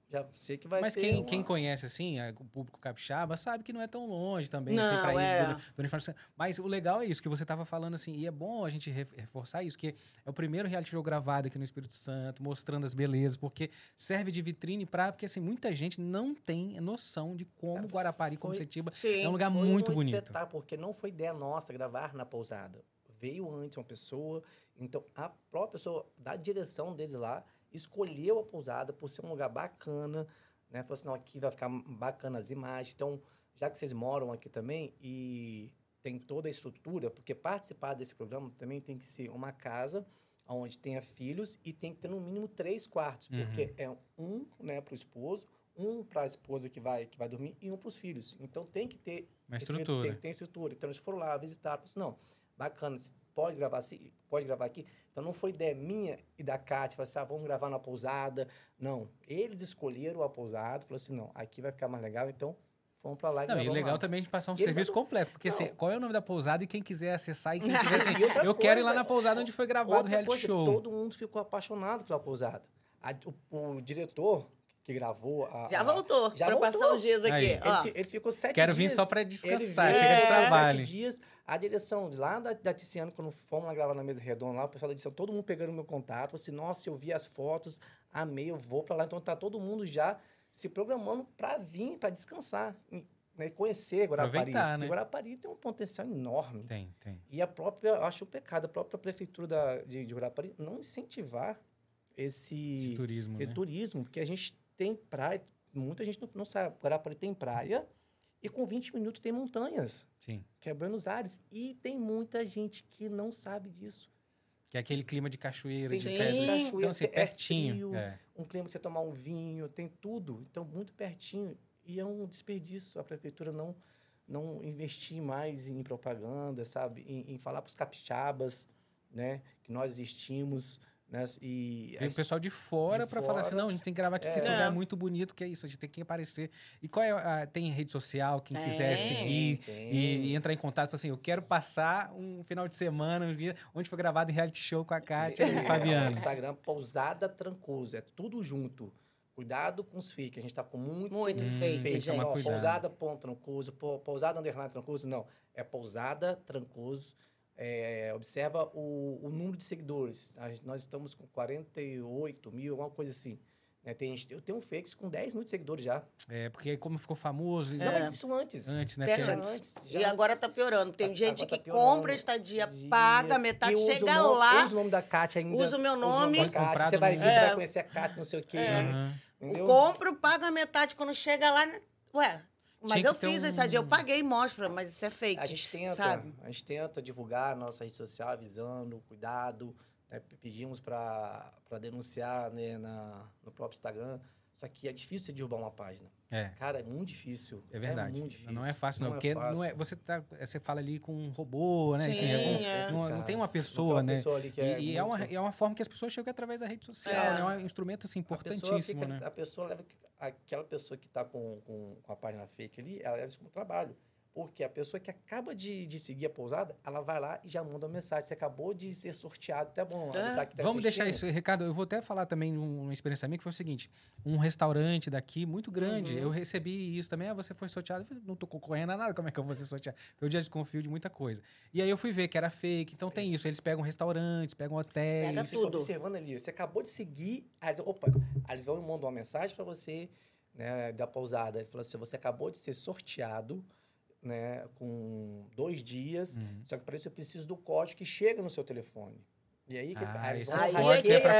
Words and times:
já 0.09 0.25
sei 0.33 0.57
que 0.57 0.69
vai 0.69 0.81
Mas 0.81 0.95
ter 0.95 1.01
quem, 1.01 1.15
uma- 1.17 1.25
quem 1.25 1.43
conhece, 1.43 1.85
assim, 1.85 2.21
a- 2.21 2.33
o 2.39 2.45
público 2.45 2.79
capixaba, 2.79 3.37
sabe 3.37 3.65
que 3.65 3.73
não 3.73 3.81
é 3.83 3.89
tão 3.89 4.07
longe 4.07 4.49
também, 4.49 4.75
Não, 4.77 4.83
assim, 4.85 5.01
pra 5.03 5.15
ir 5.15 5.25
é. 5.27 5.47
do, 5.49 5.55
do 5.57 5.79
uniforme. 5.81 6.05
Mas 6.37 6.59
o 6.59 6.67
legal 6.67 7.03
é 7.03 7.07
isso, 7.07 7.21
que 7.21 7.29
você 7.29 7.45
tava 7.45 7.65
falando, 7.65 7.95
assim, 7.97 8.13
e 8.15 8.27
é 8.27 8.31
bom 8.31 8.65
a 8.65 8.71
gente 8.71 8.89
re- 8.91 9.07
reforçar 9.17 9.63
isso, 9.65 9.77
que 9.77 9.95
é 10.25 10.31
o 10.31 10.33
primeiro 10.33 10.69
reality 10.69 10.91
show 10.91 11.03
gravado 11.03 11.49
aqui 11.49 11.59
no 11.59 11.65
Espírito 11.65 11.95
Santo, 11.95 12.43
mostrando 12.43 12.85
as 12.85 12.95
belezas, 12.95 13.37
porque 13.37 13.71
serve 13.97 14.31
de 14.31 14.41
vitrine 14.43 14.87
pra... 14.87 15.11
Porque, 15.11 15.27
assim, 15.27 15.41
muita 15.41 15.75
gente 15.75 16.01
não 16.01 16.35
tem 16.35 16.81
noção 16.81 17.35
de 17.35 17.45
como 17.45 17.89
Guarapari, 17.89 18.37
como 18.37 18.55
Foi- 18.55 18.63
Setiba, 18.65 18.93
Sim. 18.95 19.23
é 19.23 19.29
um 19.29 19.33
lugar 19.33 19.51
Foi 19.53 19.67
muito 19.67 19.91
um 19.91 19.95
bonito. 19.95 20.15
espetáculo, 20.15 20.63
porque 20.63 20.77
não 20.77 20.95
foi 20.95 21.11
ideia 21.11 21.33
nossa 21.35 21.73
gravar 21.73 22.15
na 22.15 22.25
pousada. 22.25 22.81
Veio 23.19 23.53
antes 23.53 23.77
uma 23.79 23.83
pessoa, 23.85 24.43
então 24.79 25.03
a 25.15 25.29
própria 25.51 25.73
pessoa 25.73 26.07
da 26.19 26.37
direção 26.37 26.95
deles 26.95 27.15
lá 27.15 27.43
escolheu 27.77 28.39
a 28.39 28.43
pousada 28.45 28.93
por 28.93 29.09
ser 29.09 29.25
um 29.25 29.29
lugar 29.31 29.49
bacana, 29.49 30.27
né? 30.71 30.83
Falou 30.83 30.95
assim, 30.95 31.07
não, 31.07 31.15
aqui 31.15 31.39
vai 31.41 31.51
ficar 31.51 31.69
bacana 31.69 32.39
as 32.39 32.51
imagens. 32.51 32.95
Então, 32.95 33.21
já 33.55 33.71
que 33.71 33.79
vocês 33.79 33.93
moram 33.93 34.33
aqui 34.33 34.49
também 34.49 34.95
e 35.01 35.71
tem 36.03 36.19
toda 36.19 36.49
a 36.49 36.51
estrutura, 36.51 37.11
porque 37.11 37.35
participar 37.35 37.95
desse 37.95 38.15
programa 38.15 38.51
também 38.59 38.81
tem 38.81 38.97
que 38.99 39.07
ser 39.07 39.29
uma 39.31 39.53
casa 39.53 40.07
onde 40.49 40.79
tenha 40.79 41.03
filhos 41.03 41.59
e 41.65 41.73
tem 41.73 41.93
que 41.93 42.01
ter 42.01 42.09
no 42.09 42.21
mínimo 42.21 42.47
três 42.47 42.87
quartos, 42.87 43.29
Uhum. 43.31 43.45
porque 43.47 43.75
é 43.77 43.91
um, 44.17 44.47
né, 44.61 44.81
para 44.81 44.93
o 44.93 44.95
esposo, 44.95 45.45
um 45.77 46.05
para 46.05 46.23
a 46.23 46.27
esposa 46.27 46.71
que 46.71 46.79
vai 46.79 47.05
que 47.07 47.19
vai 47.19 47.29
dormir 47.29 47.57
e 47.61 47.69
um 47.71 47.77
para 47.77 47.89
os 47.89 47.97
filhos. 47.97 48.37
Então 48.41 48.65
tem 48.65 48.87
que 48.87 48.97
ter 48.97 49.29
Uma 49.49 49.57
esse- 49.57 49.65
estrutura. 49.65 50.11
Tem, 50.13 50.21
tem 50.21 50.31
estrutura. 50.31 50.73
Então 50.75 50.87
eles 50.89 50.99
foram 50.99 51.19
lá 51.19 51.37
visitar, 51.37 51.71
falaram 51.71 51.85
assim, 51.85 51.99
não, 51.99 52.17
bacana, 52.57 52.97
pode 53.35 53.57
gravar 53.57 53.79
assim, 53.79 54.11
pode 54.29 54.47
gravar 54.47 54.67
aqui. 54.67 54.87
Então 55.17 55.25
não 55.25 55.33
foi 55.33 55.49
ideia 55.49 55.75
minha 55.75 56.19
e 56.39 56.43
da 56.43 56.59
Kátia, 56.59 56.95
falaram 56.95 57.03
assim, 57.11 57.19
ah, 57.21 57.25
vamos 57.25 57.45
gravar 57.45 57.71
na 57.71 57.79
pousada. 57.79 58.47
Não, 58.79 59.09
eles 59.27 59.63
escolheram 59.63 60.23
a 60.23 60.29
pousada, 60.29 60.81
falaram 60.83 60.97
assim, 60.97 61.17
não, 61.17 61.31
aqui 61.35 61.63
vai 61.63 61.73
ficar 61.73 61.89
mais 61.89 62.03
legal, 62.03 62.29
então 62.29 62.55
fomos 63.01 63.19
para 63.19 63.31
lá 63.31 63.45
e 63.47 63.49
Não, 63.49 63.59
e 63.59 63.71
legal 63.71 63.93
lá. 63.93 63.99
também 63.99 64.21
de 64.21 64.29
passar 64.29 64.53
um 64.53 64.57
E 64.57 64.59
serviço 64.59 64.93
completo, 64.93 65.33
porque 65.33 65.49
assim, 65.49 65.69
qual 65.75 65.91
é 65.91 65.97
o 65.97 66.01
nome 66.01 66.13
da 66.13 66.21
pousada 66.21 66.65
e 66.65 66.67
quem 66.67 66.83
quiser 66.83 67.15
acessar 67.15 67.57
e 67.57 67.61
quem 67.61 67.73
quiser 67.79 67.97
assim, 68.03 68.11
eu 68.45 68.55
quero 68.55 68.81
ir 68.81 68.83
lá 68.83 68.91
coisa, 68.91 68.99
na 68.99 69.05
pousada 69.07 69.41
onde 69.41 69.53
foi 69.53 69.67
gravado 69.67 70.05
o 70.05 70.07
reality 70.07 70.29
coisa, 70.29 70.47
show. 70.47 70.67
Todo 70.67 70.91
mundo 70.91 71.15
ficou 71.15 71.41
apaixonado 71.41 72.05
pela 72.05 72.21
pousada. 72.21 72.63
A- 73.03 73.15
o, 73.51 73.69
o 73.79 73.81
diretor 73.81 74.47
que 74.87 74.95
gravou 74.95 75.47
a, 75.47 75.69
Já 75.69 75.81
a- 75.81 75.83
voltou 75.83 76.33
já 76.37 76.47
para 76.47 76.57
passar 76.59 76.79
voltou. 76.79 76.97
uns 76.97 77.03
dias 77.03 77.25
aqui. 77.25 77.45
Ele, 77.45 77.93
ele 77.97 78.05
ficou 78.05 78.31
sete 78.31 78.55
Quero 78.55 78.73
dias. 78.73 78.93
vir 78.93 78.95
só 78.95 79.05
pra 79.05 79.21
Ele 79.23 79.31
descansar, 79.31 79.91
viu- 79.93 80.01
chega 80.01 80.15
de 80.21 80.27
trabalho. 80.27 80.79
Sete 80.79 80.89
dias. 80.89 81.21
A 81.45 81.57
direção 81.57 82.09
lá 82.15 82.39
da, 82.39 82.53
da 82.53 82.73
Tiziano, 82.73 83.11
quando 83.13 83.33
fomos 83.33 83.67
lá 83.67 83.75
gravar 83.75 83.95
na 83.95 84.03
mesa 84.05 84.21
redonda, 84.21 84.59
lá, 84.59 84.65
o 84.65 84.69
pessoal 84.69 84.89
da 84.89 84.93
edição, 84.93 85.11
todo 85.13 85.33
mundo 85.33 85.43
pegando 85.45 85.73
meu 85.73 85.85
contato, 85.85 86.31
falou 86.31 86.41
assim, 86.41 86.53
nossa, 86.53 86.89
eu 86.89 86.95
vi 86.97 87.13
as 87.13 87.27
fotos, 87.27 87.81
amei, 88.13 88.51
eu 88.51 88.57
vou 88.57 88.83
pra 88.85 88.95
lá. 88.97 89.05
Então 89.05 89.21
tá 89.21 89.35
todo 89.35 89.59
mundo 89.59 89.85
já 89.85 90.19
se 90.53 90.69
programando 90.69 91.25
pra 91.37 91.59
vir, 91.59 91.99
pra 91.99 92.09
descansar, 92.11 92.77
e, 92.91 93.05
né, 93.37 93.51
conhecer 93.51 94.09
Guarapari. 94.09 94.53
Né? 94.53 94.87
Guarapari 94.87 95.37
tem 95.37 95.51
um 95.51 95.57
potencial 95.57 96.07
enorme. 96.07 96.63
Tem, 96.65 96.95
tem. 97.01 97.21
E 97.29 97.43
a 97.43 97.47
própria, 97.47 97.91
eu 97.91 98.05
acho 98.05 98.25
um 98.25 98.29
pecado, 98.29 98.65
a 98.67 98.69
própria 98.69 98.99
prefeitura 98.99 99.47
da, 99.49 99.77
de, 99.83 100.05
de 100.05 100.15
Guarapari 100.15 100.55
não 100.59 100.79
incentivar 100.79 101.59
esse, 102.17 102.55
Esse 102.89 102.95
turismo, 102.97 103.41
é 103.41 103.47
né? 103.47 103.53
turismo, 103.53 104.03
porque 104.03 104.21
a 104.21 104.25
gente 104.27 104.57
tem 104.77 104.95
praia, 104.95 105.43
muita 105.73 106.05
gente 106.05 106.21
não, 106.21 106.29
não 106.35 106.45
sabe, 106.45 106.77
Guarapari 106.83 107.15
tem 107.15 107.33
praia 107.35 107.87
e 108.43 108.49
com 108.49 108.67
20 108.67 108.95
minutos 108.95 109.21
tem 109.21 109.33
montanhas, 109.33 110.07
Sim. 110.19 110.45
que 110.61 110.69
é 110.69 110.75
Buenos 110.75 111.07
Aires, 111.07 111.41
e 111.51 111.75
tem 111.83 111.99
muita 111.99 112.45
gente 112.45 112.85
que 112.85 113.09
não 113.09 113.33
sabe 113.33 113.71
disso. 113.71 114.11
Que 114.69 114.77
é 114.77 114.81
aquele 114.81 115.03
clima 115.05 115.31
de 115.31 115.39
cachoeira, 115.39 115.91
Tem 115.91 115.99
de 115.99 116.09
Sim. 116.09 116.17
pedra. 116.19 116.47
cachoeira, 116.47 116.77
Então, 116.77 116.91
assim, 116.91 117.05
é 117.05 117.09
pertinho. 117.09 117.75
frio, 117.91 117.95
é. 117.97 118.19
um 118.37 118.45
clima 118.45 118.67
que 118.67 118.73
você 118.73 118.79
tomar 118.79 119.01
um 119.01 119.13
vinho, 119.13 119.69
tem 119.69 119.89
tudo, 119.89 120.45
então 120.51 120.65
muito 120.65 120.93
pertinho, 120.95 121.57
e 121.85 121.99
é 122.01 122.05
um 122.05 122.27
desperdício 122.27 123.01
a 123.01 123.05
prefeitura 123.05 123.53
não 123.53 123.75
não 124.29 124.61
investir 124.61 125.23
mais 125.23 125.69
em 125.69 125.85
propaganda, 125.85 126.65
sabe, 126.65 127.03
em, 127.07 127.33
em 127.35 127.39
falar 127.39 127.63
para 127.63 127.69
os 127.69 127.77
capixabas, 127.77 128.67
né? 129.09 129.41
Que 129.63 129.71
nós 129.71 129.93
existimos, 129.93 130.81
né? 131.09 131.25
E 131.41 131.97
Vem 131.99 132.09
o 132.09 132.15
pessoal 132.15 132.41
de 132.41 132.51
fora 132.51 133.07
para 133.07 133.23
falar 133.23 133.41
assim, 133.41 133.55
não, 133.55 133.69
a 133.69 133.71
gente 133.71 133.83
tem 133.83 133.93
que 133.95 133.97
gravar 133.99 134.17
aqui, 134.17 134.27
que 134.27 134.33
É. 134.35 134.37
esse 134.37 134.49
lugar 134.49 134.65
é 134.65 134.67
É. 134.67 134.71
muito 134.71 134.97
bonito, 134.97 135.35
que 135.35 135.45
é 135.45 135.47
isso, 135.47 135.65
a 135.65 135.69
gente 135.69 135.79
tem 135.79 135.89
que 135.89 136.03
aparecer. 136.03 136.51
E 136.83 136.89
qual 136.89 137.05
é 137.05 137.11
a, 137.13 137.47
tem 137.47 137.71
rede 137.71 137.91
social, 137.91 138.41
quem 138.41 138.57
quiser 138.57 138.97
Tem. 138.97 139.07
seguir 139.09 139.61
e, 139.69 140.31
e 140.31 140.35
entrar 140.35 140.53
em 140.53 140.57
contato, 140.57 140.91
fala 140.91 140.97
assim, 140.97 141.09
eu 141.11 141.19
quero 141.19 141.43
passar 141.43 142.13
um 142.13 142.43
final 142.45 142.67
de 142.67 142.75
semana, 142.75 143.25
um 143.27 143.35
dia, 143.35 143.55
onde 143.75 143.89
foi 143.89 143.97
gravado 143.97 144.31
em 144.31 144.35
reality 144.35 144.61
show 144.63 144.85
com 144.85 144.95
a 144.95 145.01
Kátia 145.01 145.47
e 145.47 145.55
o 145.55 145.59
É, 145.61 145.65
Fabiano. 145.65 146.07
o 146.09 146.11
Instagram 146.11 146.55
Pousada 146.57 147.29
Trancoso, 147.29 147.97
é 147.97 148.01
tudo 148.01 148.43
junto. 148.43 148.93
Cuidado 149.35 149.85
com 149.85 149.99
os 149.99 150.11
fake, 150.11 150.39
a 150.39 150.43
gente 150.43 150.55
tá 150.55 150.65
com 150.65 150.79
muito, 150.79 151.15
Muito 151.15 151.45
Hum, 151.45 151.59
fake, 151.59 151.83
tem 151.83 151.93
que 151.93 152.01
gente. 152.01 152.17
tomar 152.17 152.27
Ó. 152.31 152.33
Pousada 152.33 152.89
ponto 152.89 153.21
Trancoso, 153.21 153.71
pou- 153.71 153.99
Pousada 154.01 154.41
underline 154.41 154.71
Trancoso, 154.71 155.07
não. 155.07 155.27
É 155.55 155.63
Pousada 155.63 156.37
Trancoso. 156.47 157.13
É, 157.59 158.13
observa 158.15 158.71
o, 158.75 159.19
o 159.23 159.31
número 159.31 159.57
de 159.57 159.65
seguidores. 159.65 160.35
A 160.37 160.49
gente- 160.51 160.67
nós 160.67 160.83
estamos 160.83 161.15
com 161.15 161.27
48 161.29 162.53
mil, 162.53 162.73
alguma 162.75 162.91
coisa 162.91 163.11
assim. 163.11 163.39
né? 163.83 163.95
Tem, 163.95 164.15
eu 164.31 164.41
tenho 164.43 164.59
um 164.59 164.61
fakes 164.61 164.93
com 164.95 165.09
10 165.09 165.33
mil 165.33 165.47
seguidores 165.47 165.85
já. 165.85 166.03
É, 166.29 166.49
porque 166.51 166.77
como 166.77 166.99
ficou 166.99 167.15
famoso, 167.17 167.77
Não, 167.77 167.87
É. 167.87 168.01
mas 168.01 168.13
isso 168.13 168.31
antes. 168.35 168.69
antes, 168.69 168.99
né? 168.99 169.07
Antes. 169.15 169.55
antes, 169.55 169.75
já 169.89 170.01
E 170.01 170.05
agora 170.05 170.37
tá 170.37 170.49
piorando. 170.49 170.93
Tem 170.93 171.09
Tá- 171.11 171.15
gente 171.15 171.47
tá 171.47 171.57
que 171.57 171.63
piorando. 171.65 171.85
compra 171.87 172.13
estadia, 172.13 172.67
Dia- 172.67 172.89
paga 172.91 173.39
metade, 173.39 173.75
o 173.75 173.79
chega 173.79 174.15
nome- 174.23 174.39
lá, 174.39 174.65
Usa 174.65 174.75
o 174.75 174.79
nome 174.79 174.91
da 174.91 175.01
Kátia 175.03 175.39
ainda. 175.41 175.57
usa 175.63 175.77
o 175.77 175.81
meu 175.81 175.95
nome. 175.97 176.39
comprado 176.39 176.73
Kátia, 176.75 176.91
você 176.91 176.99
vai 176.99 177.17
ver, 177.17 177.25
você 177.25 177.39
É. 177.39 177.41
vai 177.47 177.55
conhecer 177.55 177.79
a 177.79 177.85
Kátia, 177.85 178.17
não 178.17 178.25
sei 178.25 178.41
o 178.41 178.43
quê. 178.45 178.59
É. 178.59 179.13
Entendeu? 179.41 179.65
compro, 179.67 180.17
paga 180.17 180.51
metade 180.51 180.97
quando 180.97 181.15
chega 181.15 181.51
lá. 181.53 181.65
né? 181.65 181.81
Ué, 182.13 182.43
mas 182.81 183.05
eu 183.05 183.15
fiz 183.15 183.43
um- 183.43 183.47
a 183.47 183.49
estadia, 183.49 183.79
eu 183.79 183.87
paguei 183.87 184.19
e 184.19 184.23
mostro, 184.23 184.69
mas 184.71 184.89
isso 184.91 185.05
é 185.05 185.11
fake. 185.11 185.41
A 185.41 185.47
gente 185.47 185.69
tenta, 185.69 185.95
sabe? 185.95 186.35
a 186.43 186.47
gente 186.51 186.65
tenta 186.65 187.03
divulgar 187.03 187.53
a 187.53 187.57
nossa 187.57 187.85
rede 187.85 187.95
social, 187.95 188.29
avisando, 188.29 189.03
cuidado. 189.09 189.75
né? 190.11 190.21
Pedimos 190.41 190.81
para 190.81 191.53
denunciar 191.81 192.51
né, 192.53 192.79
na, 192.79 193.27
no 193.45 193.51
próprio 193.51 193.77
Instagram. 193.77 194.21
Só 194.53 194.67
que 194.69 194.89
é 194.89 194.93
difícil 194.93 195.27
você 195.27 195.33
derrubar 195.33 195.57
uma 195.59 195.71
página. 195.71 196.11
É. 196.31 196.49
Cara, 196.59 196.81
é 196.81 196.83
muito 196.83 197.09
difícil. 197.11 197.63
É 197.71 197.79
verdade. 197.79 198.11
muito 198.19 198.33
difícil. 198.33 198.53
não 198.53 198.67
é 198.67 198.73
fácil, 198.73 199.05
não. 199.05 199.11
Não 199.11 199.17
é 199.17 199.19
porque 199.21 199.35
não 199.35 199.43
é, 199.65 199.69
fácil. 199.69 199.77
você, 199.77 199.97
tá, 199.97 200.25
você 200.41 200.59
fala 200.59 200.81
ali 200.81 200.99
com 200.99 201.15
um 201.15 201.31
robô, 201.31 201.97
né? 201.97 202.05
Sim, 202.05 202.11
Assim, 202.13 202.25
é 202.25 202.39
com- 202.59 202.65
é. 202.65 202.91
não, 202.91 203.09
não 203.19 203.23
tem 203.23 203.37
uma 203.37 203.45
não 203.47 203.53
pessoa, 203.53 203.95
uma 203.97 204.03
né? 204.03 204.15
pessoa 204.15 204.37
ali 204.39 204.51
que 204.51 204.61
é, 204.61 204.81
e 204.81 204.91
e 204.93 204.97
é, 204.97 205.03
uma, 205.05 205.23
é 205.25 205.39
uma 205.41 205.53
forma 205.53 205.75
que 205.75 205.83
as 205.83 205.89
pessoas 205.89 206.13
chegam 206.13 206.31
através 206.31 206.61
da 206.61 206.67
rede 206.67 206.85
social, 206.85 207.15
É. 207.15 207.35
né? 207.35 207.41
É 207.41 207.45
um 207.45 207.61
instrumento 207.61 208.07
assim, 208.07 208.21
A 208.21 208.23
pessoa, 208.25 208.55
importantíssimo, 208.57 209.01
fica- 209.03 209.13
né? 209.21 209.21
a 209.25 209.31
pessoa 209.31 209.69
leva 209.69 209.85
aquela 210.19 210.65
pessoa 210.65 210.99
que 210.99 211.07
está 211.07 211.25
com, 211.25 211.61
com, 211.65 211.97
com 212.03 212.13
a 212.13 212.17
página 212.17 212.47
fake 212.49 212.81
ali, 212.81 213.01
ela 213.03 213.15
leva 213.17 213.29
isso 213.29 213.39
como 213.39 213.51
trabalho. 213.51 213.97
Porque 214.37 214.63
a 214.63 214.69
pessoa 214.69 215.01
que 215.01 215.11
acaba 215.11 215.55
de, 215.55 215.87
de 215.87 215.99
seguir 215.99 216.27
a 216.27 216.29
pousada, 216.29 216.77
ela 216.85 217.01
vai 217.01 217.19
lá 217.19 217.41
e 217.43 217.49
já 217.49 217.65
manda 217.65 217.87
uma 217.87 217.93
mensagem. 217.95 218.23
Você 218.29 218.35
acabou 218.35 218.75
de 218.75 218.95
ser 218.95 219.15
sorteado, 219.15 219.71
até 219.71 219.83
bom 219.83 220.11
É. 220.15 220.45
tá 220.45 220.47
Vamos 220.63 220.83
deixar 220.83 221.05
assistindo. 221.05 221.29
isso, 221.31 221.35
Ricardo. 221.35 221.65
Eu 221.65 221.73
vou 221.73 221.85
até 221.85 222.03
falar 222.03 222.27
também 222.27 222.55
um- 222.59 222.83
uma 222.83 222.93
experiência 222.93 223.27
minha 223.27 223.39
que 223.39 223.43
foi 223.43 223.49
o 223.49 223.55
seguinte: 223.55 223.91
um 224.27 224.37
restaurante 224.37 225.09
daqui 225.09 225.47
muito 225.47 225.71
grande. 225.71 226.13
Uhum. 226.13 226.19
Eu 226.25 226.29
recebi 226.29 226.99
isso 226.99 227.09
também. 227.09 227.29
Ah, 227.29 227.33
você 227.33 227.55
foi 227.55 227.67
sorteado. 227.67 228.03
Eu 228.03 228.07
falei, 228.09 228.23
não 228.27 228.37
tô 228.37 228.47
concorrendo 228.47 228.93
a 228.93 228.97
nada. 228.99 229.15
Como 229.15 229.27
é 229.27 229.31
que 229.33 229.41
eu 229.41 229.45
vou 229.45 229.55
ser 229.55 229.65
sorteado? 229.65 229.97
Eu 230.21 230.31
já 230.31 230.39
desconfio 230.39 230.83
de 230.83 230.89
muita 230.91 231.09
coisa. 231.09 231.41
E 231.73 231.81
aí 231.81 231.89
eu 231.89 231.97
fui 231.97 232.13
ver 232.13 232.29
que 232.29 232.37
era 232.37 232.51
fake. 232.51 232.93
Então 232.93 233.11
tem 233.11 233.25
Isso. 233.29 233.37
isso. 233.37 233.49
Eles 233.49 233.61
pegam 233.61 233.83
restaurantes, 233.83 234.55
pegam 234.55 234.77
hotéis. 234.77 235.29
Pega 235.31 235.45
Você 235.45 235.57
tudo. 235.57 235.79
observando 235.79 236.17
ali. 236.17 236.39
Você 236.39 236.51
acabou 236.51 236.83
de 236.83 236.91
seguir. 236.91 237.51
Aí, 237.59 237.75
opa, 237.83 238.09
aí 238.45 238.55
eles 238.57 238.67
vão 238.67 238.77
e 238.77 238.81
mandam 238.83 239.07
uma 239.09 239.13
mensagem 239.13 239.57
para 239.57 239.65
você, 239.65 240.11
né, 240.55 240.93
da 240.93 241.07
pousada. 241.07 241.57
Ele 241.59 241.65
falou 241.65 241.81
assim: 241.81 241.97
você 241.97 242.17
acabou 242.17 242.51
de 242.51 242.59
ser 242.59 242.75
sorteado, 242.75 243.65
né, 244.23 244.67
com 244.75 245.47
dois 245.55 245.83
dias. 245.83 246.37
Uhum. 246.37 246.63
Só 246.67 246.77
que 246.77 246.85
para 246.85 246.97
isso 246.97 247.09
eu 247.09 247.13
preciso 247.13 247.47
do 247.47 247.57
código 247.57 247.99
que 247.99 248.05
chega 248.05 248.43
no 248.43 248.51
seu 248.51 248.65
telefone. 248.65 249.21
E 249.69 249.77
aí, 249.77 249.95
que, 249.95 250.05
Ah, 250.05 250.35
eles 250.35 250.47
vão 250.47 250.59
código 250.59 251.13
é 251.13 251.21
poder 251.21 251.31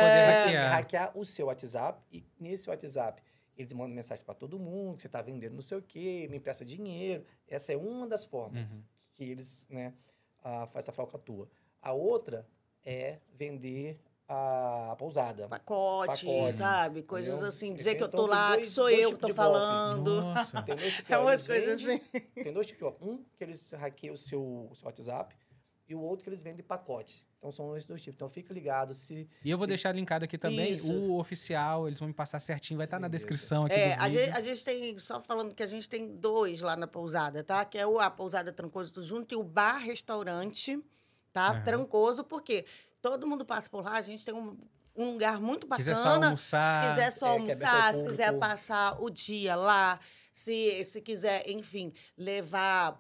hackear. 0.43 0.73
hackear 0.73 1.19
o 1.19 1.25
seu 1.25 1.47
WhatsApp. 1.47 2.03
E 2.11 2.25
nesse 2.41 2.69
WhatsApp, 2.69 3.23
eles 3.57 3.73
mandam 3.73 3.95
mensagem 3.95 4.25
para 4.25 4.35
todo 4.35 4.59
mundo, 4.59 4.97
que 4.97 5.03
você 5.03 5.07
está 5.09 5.23
vendendo 5.23 5.55
não 5.55 5.63
sei 5.63 5.79
o 5.79 5.83
quê, 5.83 6.27
me 6.31 6.37
empresta 6.39 6.65
dinheiro. 6.65 7.25
Essa 7.47 7.73
é 7.73 7.77
uma 7.77 8.07
das 8.07 8.25
formas 8.25 8.77
Uhum. 8.77 8.83
que 9.15 9.25
eles 9.25 9.65
né, 9.71 9.95
ah, 10.43 10.67
faz 10.67 10.85
essa 10.85 10.93
falcatrua. 10.93 11.49
A 11.81 11.93
outra 11.93 12.47
é 12.85 13.17
vender 13.33 13.99
a, 14.29 14.95
pousada. 14.99 15.49
Pacote, 15.49 16.27
Pacote, 16.27 16.53
sabe? 16.57 17.03
Coisas 17.03 17.31
entendeu? 17.35 17.49
assim. 17.49 17.75
Dizer 17.75 17.95
que 17.95 18.03
eu 18.03 18.09
tô 18.09 18.27
lá, 18.27 18.55
dois- 18.55 18.67
que 18.69 18.73
sou 18.73 18.91
eu 18.91 19.13
que 19.13 19.19
tô 19.19 19.35
falando. 19.35 20.21
Nossa. 20.23 20.63
Tem 20.63 20.75
dois 20.77 20.95
tipos 20.95 21.11
É 21.11 21.19
umas 21.19 21.47
coisas 21.47 21.83
vendem- 21.83 22.03
assim. 22.13 22.21
Tem 22.43 22.53
dois 22.53 22.67
tipos. 22.67 22.95
Um, 23.01 23.19
que 23.37 23.45
eles 23.45 23.71
hackeiam 23.73 24.15
o 24.15 24.19
seu, 24.19 24.43
o 24.43 24.75
seu 24.75 24.87
WhatsApp, 24.87 25.35
e 25.89 25.95
o 25.95 26.01
outro 26.01 26.25
que 26.25 26.31
eles 26.31 26.43
vendem 26.43 26.65
pacote. 26.65 27.25
Então 27.39 27.53
são 27.53 27.77
esses 27.77 27.87
dois 27.87 28.03
tipos. 28.03 28.17
Então 28.17 28.29
fica 28.29 28.53
ligado 28.53 28.93
se. 28.93 29.29
E 29.45 29.49
eu 29.51 29.57
vou 29.57 29.67
se- 29.67 29.69
deixar 29.69 29.93
linkado 29.95 30.25
aqui 30.25 30.37
também 30.37 30.73
Isso. 30.73 30.93
o 30.93 31.17
oficial, 31.21 31.87
eles 31.87 32.01
vão 32.01 32.09
me 32.09 32.15
passar 32.15 32.41
certinho, 32.41 32.77
vai 32.79 32.87
estar 32.87 32.99
na 32.99 33.09
Beleza. 33.09 33.25
descrição 33.29 33.67
aqui 33.67 33.75
É, 33.77 33.95
do 33.95 34.03
a 34.03 34.09
vídeo. 34.09 34.25
gente, 34.25 34.37
a 34.37 34.41
gente 34.41 34.65
tem, 34.65 34.99
só 34.99 35.21
falando 35.21 35.55
que 35.55 35.63
a 35.63 35.67
gente 35.67 35.89
tem 35.89 36.09
dois 36.17 36.61
lá 36.61 36.75
na 36.75 36.89
pousada, 36.89 37.45
tá? 37.45 37.65
Que 37.65 37.79
é 37.79 37.87
o, 37.87 38.01
a 38.01 38.11
pousada 38.11 38.53
Trancoso 38.53 38.93
do 38.95 39.05
Junto 39.05 39.33
e 39.33 39.37
o 39.37 39.45
bar 39.45 39.77
restaurante, 39.79 40.83
tá? 41.33 41.51
Aham. 41.51 41.63
Trancoso, 41.63 42.25
porque 42.25 42.65
todo 43.11 43.27
mundo 43.27 43.45
passa 43.45 43.71
por 43.71 43.85
lá, 43.85 43.93
a 43.93 44.03
gente 44.03 44.25
tem 44.25 44.35
um, 44.35 44.57
um 44.97 45.13
lugar 45.13 45.41
muito 45.41 45.67
bacana. 45.67 45.95
Quiser 45.95 45.97
só 45.97 46.09
almoçar, 46.09 46.83
Se 46.83 46.89
quiser 46.89 47.11
só 47.13 47.27
é, 47.27 47.29
é 47.29 47.33
almoçar, 47.33 47.95
se 47.95 48.05
quiser 48.05 48.39
passar 48.39 49.01
o 49.01 49.09
dia 49.09 49.55
lá, 49.55 50.01
se, 50.33 50.83
se 50.85 51.01
quiser, 51.01 51.49
enfim, 51.49 51.93
levar 52.19 52.99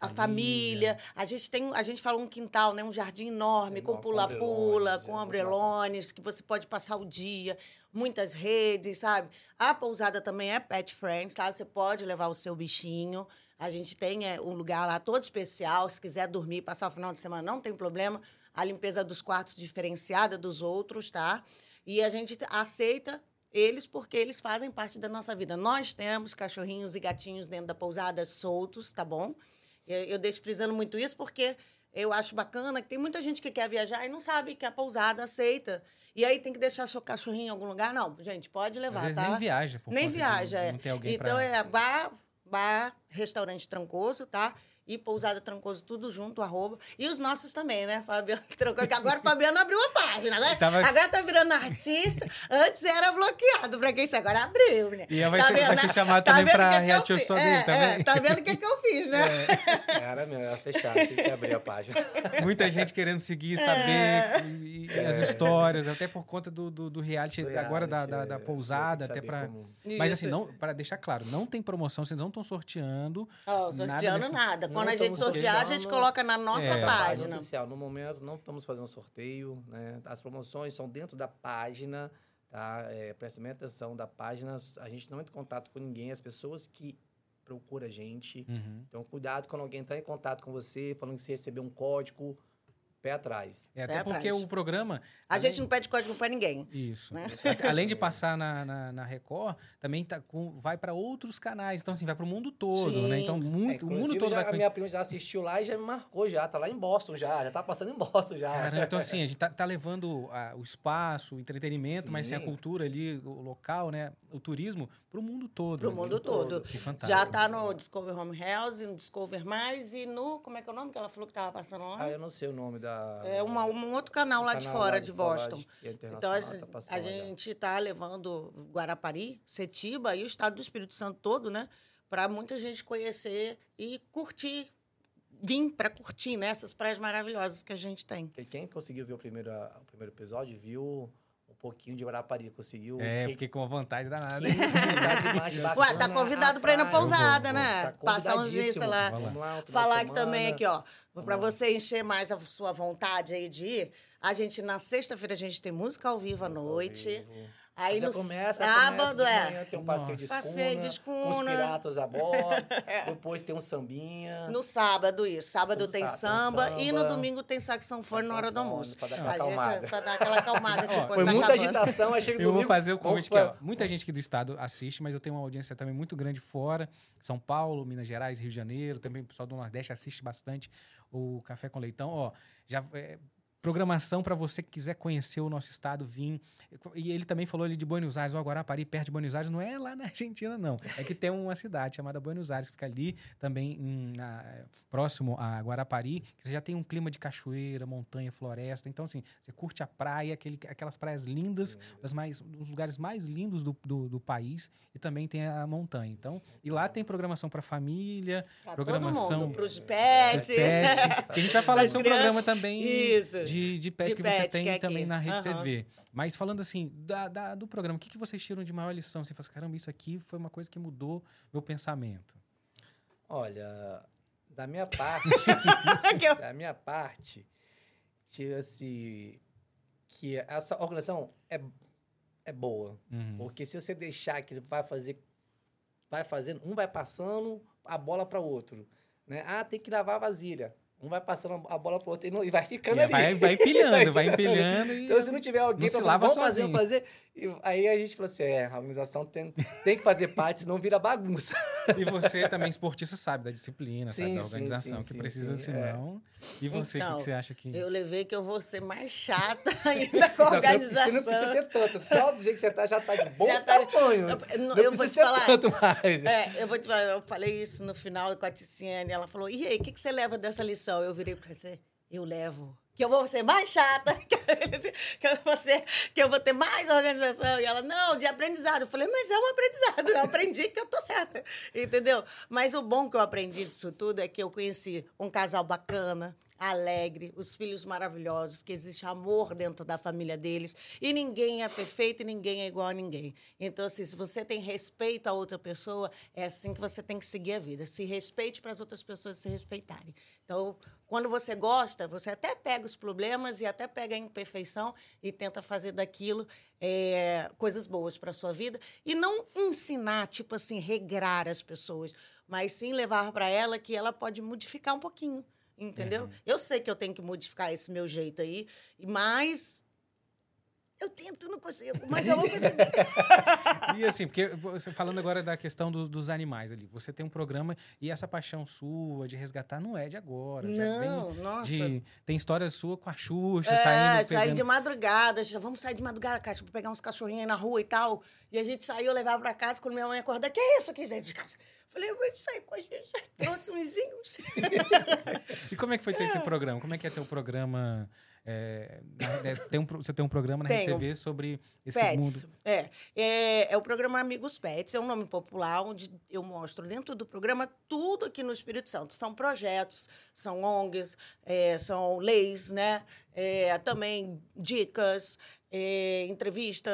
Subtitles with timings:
[0.00, 0.96] a família.
[1.16, 2.84] A gente tem, a gente fala um quintal, né?
[2.84, 7.58] Um jardim enorme, com pula-pula, com é, muito ombrelones, que você pode passar o dia,
[7.92, 9.28] muitas redes, sabe?
[9.58, 11.56] A pousada também é pet friend, sabe?
[11.56, 13.26] Você pode levar o seu bichinho.
[13.58, 15.90] A gente tem é, um lugar lá todo especial.
[15.90, 18.22] Se quiser dormir, passar o final de semana, não tem problema.
[18.52, 21.42] A limpeza dos quartos diferenciada dos outros, tá?
[21.86, 25.56] E a gente aceita eles porque eles fazem parte da nossa vida.
[25.56, 29.34] Nós temos cachorrinhos e gatinhos dentro da pousada soltos, tá bom?
[29.86, 31.56] Eu, eu deixo frisando muito isso porque
[31.92, 34.70] eu acho bacana que tem muita gente que quer viajar e não sabe que a
[34.70, 35.82] pousada aceita.
[36.14, 37.92] E aí tem que deixar seu cachorrinho em algum lugar?
[37.92, 39.28] Não, gente, pode Às levar, vezes tá?
[39.28, 39.80] nem viaja.
[39.80, 40.72] por Nem conta de viaja, é.
[40.72, 41.42] Não tem alguém Então pra...
[41.42, 42.12] é bar,
[42.44, 44.54] bar, restaurante Trancoso, tá?
[44.86, 46.76] E Pousada Trancoso, tudo junto, arroba.
[46.98, 48.02] E os nossos também, né?
[48.04, 48.88] Fabiano Trancoso.
[48.88, 50.36] que Agora o Fabiano abriu uma página.
[50.36, 52.26] Agora, Tava- agora tá virando artista.
[52.50, 54.16] Antes era bloqueado pra quem isso.
[54.16, 55.06] Agora abriu, né?
[55.08, 55.92] E vai Tá ser- vai ser né?
[55.92, 57.80] chamado Tá também pra eu reality show É, dele também.
[57.82, 59.46] é, tá vendo o que, que eu fiz, né?
[60.02, 61.96] Era mesmo, era fechado, tinha que abrir a página.
[62.42, 63.64] Muita gente querendo seguir, É.
[63.64, 67.98] saber e, e as histórias, até por conta do, do, do reality, Do agora da,
[68.04, 69.46] reality, da, é, da pousada, até pra.
[69.46, 70.24] como- Mas Isso.
[70.24, 73.28] assim, não, para deixar claro, não tem promoção, vocês não estão sorteando.
[73.46, 74.68] Nada sorteando desse- nada.
[74.72, 76.84] Quando a gente sortear, a gente coloca na nossa É.
[76.84, 77.36] Página.
[77.36, 77.66] oficial.
[77.66, 80.00] No momento, não estamos fazendo sorteio, né?
[80.04, 82.10] As promoções são dentro da página,
[82.48, 82.86] tá?
[82.90, 84.56] É, presta bem atenção da página.
[84.78, 86.12] A gente não entra em contato com ninguém.
[86.12, 86.98] As pessoas que
[87.44, 88.46] procuram a gente.
[88.48, 88.84] Uhum.
[88.88, 92.38] Então, cuidado quando alguém entrar em contato com você, falando que você recebeu um código,
[93.02, 93.68] pé atrás.
[93.74, 94.42] É, Pé até porque atrás.
[94.44, 95.00] o programa.
[95.28, 96.68] A além- gente não pede código pra ninguém.
[96.72, 97.14] Isso.
[97.14, 97.26] né?
[97.68, 101.80] Além de passar na, na, na Record, também tá com, vai para outros canais.
[101.80, 103.08] Então, assim, vai para o mundo todo, Sim.
[103.08, 103.20] né?
[103.20, 105.64] Então, muito, É, o mundo todo já- vai A minha prima já assistiu lá e
[105.64, 106.46] já me marcou já.
[106.48, 107.42] Tá lá em Boston já.
[107.44, 108.50] Já tá passando em Boston já.
[108.50, 112.34] Caramba, então assim, a gente tá, tá levando a- o espaço, o entretenimento, mas sim
[112.34, 112.44] a Sim.
[112.44, 114.12] cultura ali, o local, né?
[114.32, 115.78] O turismo, pro mundo todo.
[115.80, 115.96] Pro né?
[115.96, 116.60] mundo todo.
[116.60, 117.18] Que fantástico.
[117.18, 120.38] Já tá no Discover Home Health, no Discover Mais e no.
[120.40, 122.02] Como é que é o nome que ela falou que tava passando lá?
[122.04, 122.89] Ah, eu não sei o nome da.
[122.90, 123.28] Da.
[123.28, 125.64] É uma, um outro canal um lá de canal fora, lá de fora, Boston.
[125.84, 130.60] é Então, a tá a passando gente está levando Guarapari, Setiba e o estado do
[130.60, 131.68] Espírito Santo todo, né?
[132.08, 134.66] Para muita gente conhecer e curtir,
[135.42, 136.48] vir para curtir, né?
[136.48, 138.26] Essas praias maravilhosas que a gente tem.
[138.26, 141.10] Porque Quem conseguiu ver o primeiro, o primeiro episódio viu
[141.48, 142.98] um pouquinho de Guarapari, conseguiu.
[143.00, 144.44] É, que- fiquei com vontade danada.
[145.78, 147.00] Ué, tá convidado para ir na a praia.
[147.00, 147.82] pousada, vou, né?
[147.92, 149.10] Tá Passar uns dias, sei lá.
[149.10, 151.50] Lá, de Falar que também aqui, ó, para lá.
[151.50, 155.60] você encher mais a sua vontade aí de ir, a gente, na sexta-feira, a gente
[155.60, 157.08] tem música ao vivo à Música ao noite.
[157.18, 157.50] vivo.
[157.76, 159.44] Aí Já no começa, sábado, começa de é.
[159.44, 161.50] manhã, tem um passeio de escuna, Passeio de com os escuna.
[161.50, 162.66] piratas a bordo,
[163.06, 164.48] depois tem um sambinha.
[164.50, 165.48] No sábado, isso.
[165.48, 167.14] Sábado tem tem samba, e no samba.
[167.14, 168.98] domingo tem saxofone na hora do almoço.
[168.98, 169.86] pra dar A aquela gente, acalmada.
[169.88, 171.52] pra dar aquela acalmada, tipo, Foi tá muita acabando.
[171.78, 173.48] agitação, aí chega no Eu vou domingo, fazer o convite ó.
[173.48, 176.40] pra- Muita gente aqui do estado assiste, mas eu tenho uma audiência também muito grande
[176.40, 176.86] fora.
[177.18, 178.98] São Paulo, Minas Gerais, Rio de Janeiro.
[178.98, 180.70] Também o pessoal do Nordeste assiste bastante
[181.10, 182.10] o Café com Leitão.
[182.10, 182.32] Ó,
[182.68, 182.84] já...
[182.92, 183.18] é,
[183.62, 186.40] Programação para você que quiser conhecer o nosso estado, vir.
[186.94, 189.60] E ele também falou ali de Buenos Aires, o Guarapari, perto de Buenos Aires, não
[189.60, 190.76] é lá na Argentina, não.
[190.96, 194.44] É que tem uma cidade chamada Buenos Aires, que fica ali também em- na-
[194.90, 198.88] próximo a Guarapari, que você já tem um clima de cachoeira, montanha, floresta.
[198.88, 202.98] Então, assim, você curte a praia, aquele, aquelas praias lindas, das mais, um dos lugares
[202.98, 206.10] mais lindos do, do, do país, e também tem a montanha.
[206.10, 210.48] Então, e lá tem programação para família, Pra programação todo mundo, pros pets.
[210.48, 212.22] pet, que a gente vai falar seu crianças.
[212.24, 213.46] programa também Isso.
[213.52, 215.06] De, de pet De que você pet, tem que é também aqui.
[215.06, 215.56] na Rede Aham.
[215.62, 215.86] TV.
[216.12, 219.24] Mas falando assim, da, da- do programa, o que, que vocês tiram de maior lição?
[219.24, 222.34] Você fala assim, caramba, isso aqui foi uma coisa que mudou meu pensamento.
[223.28, 224.04] Olha,
[224.48, 225.28] da minha parte,
[226.40, 227.46] da minha parte,
[228.28, 229.40] tira-se
[230.08, 231.60] que essa organização é,
[232.44, 232.98] é boa.
[233.10, 233.36] Uhum.
[233.38, 235.22] Porque se você deixar que ele vai fazer,
[236.10, 238.86] vai fazendo, um vai passando a bola para o outro.
[239.26, 239.44] Né?
[239.46, 240.74] Ah, tem que lavar a vasilha.
[241.02, 243.10] Um vai passando a bola para o outro e, não- e vai ficando E ali.
[243.12, 244.92] vai, vai empilhando, vai empilhando.
[244.92, 245.04] E...
[245.06, 246.66] Então, se não tiver alguém Não lava fazer, vamos fazer, sozinho.
[246.66, 247.04] vamos fazer.
[247.34, 249.52] E aí a gente falou assim: é, a organização tem,
[249.84, 251.54] tem que fazer parte, senão vira bagunça.
[251.96, 255.18] E você também, esportista, sabe da disciplina, sabe Sim, da sim, organização, sim, que sim,
[255.18, 255.74] precisa, sim, é.
[255.92, 256.22] senão.
[256.60, 257.74] E você, o que Então, que, você acha que.
[257.76, 261.04] Eu levei que eu vou ser mais chata ainda com a organização.
[261.04, 262.00] você não precisa ser tanto.
[262.00, 264.28] Só do jeito que você tá, já tá de bom Já tá- tamanho.
[264.28, 265.46] Eu- eu- não eu vou precisa te ser falar.
[265.46, 266.24] tanto mais.
[266.24, 269.48] É, eu vou te falar, eu falei isso no final com a Ticiane, ela falou,
[269.48, 271.02] e aí, o que, que você leva dessa lição?
[271.02, 271.78] Eu virei para você,
[272.10, 274.34] eu levo que eu vou ser mais chata, que
[275.26, 275.82] eu, vou ser,
[276.12, 277.58] que eu vou ter mais organização.
[277.58, 278.82] E ela, não, de aprendizado.
[278.82, 281.42] Eu falei, mas é um aprendizado, eu aprendi que eu tô certa,
[281.74, 282.22] entendeu?
[282.50, 286.36] Mas o bom que eu aprendi disso tudo é que eu conheci um casal bacana,
[286.60, 290.76] alegre, os filhos maravilhosos, que existe amor dentro da família deles.
[291.00, 293.34] E ninguém é perfeito e ninguém é igual a ninguém.
[293.58, 297.24] Então, assim, se você tem respeito a outra pessoa, é assim que você tem que
[297.24, 297.86] seguir a vida.
[297.86, 300.14] Se respeite para as outras pessoas se respeitarem.
[300.44, 305.32] Então, quando você gosta, você até pega os problemas e até pega a imperfeição e
[305.32, 306.46] tenta fazer daquilo
[306.78, 308.78] é, coisas boas para a sua vida.
[309.06, 312.12] E não ensinar, tipo assim, regrar as pessoas,
[312.46, 315.42] mas sim levar para ela que ela pode modificar um pouquinho.
[315.80, 316.24] Entendeu?
[316.24, 316.30] Uhum.
[316.44, 318.68] Eu sei que eu tenho que modificar esse meu jeito aí,
[319.02, 319.82] mas
[321.22, 322.76] tento, não consigo, mas eu vou conseguir.
[323.96, 327.28] E assim, porque você falando agora da questão do- dos animais ali, você tem um
[327.28, 330.66] programa e essa paixão sua de resgatar não é de agora.
[330.68, 331.70] não, nossa.
[331.70, 334.56] de- tem história sua com a Xuxa, É, saindo, sair pegando...
[334.56, 337.80] de madrugada, já vamos sair de madrugada, Cátia, pra pegar uns cachorrinhos aí na rua
[337.80, 338.22] e tal.
[338.52, 341.06] E a gente saiu, levava pra casa, quando minha mãe acordar, que é isso aqui
[341.06, 341.56] dentro de casa?
[341.88, 344.38] Falei, mas isso aí, com a gente já trouxe uns
[345.72, 346.80] E como é que foi ter esse programa?
[346.80, 348.08] Como é que é ter um programa...
[348.44, 349.00] é,
[349.70, 350.94] tem um você tem um programa na Tenho.
[350.94, 352.44] RTV sobre esse Pets.
[352.44, 352.52] mundo...
[352.64, 353.72] É, é.
[353.72, 357.68] É o programa Amigos Pets, é um nome popular, onde eu mostro dentro do programa
[357.86, 359.12] tudo aqui no Espírito Santo.
[359.14, 363.04] São projetos, são ONGs, é, são leis, né?
[363.34, 365.38] É, também dicas,
[365.70, 366.90] é, entrevista,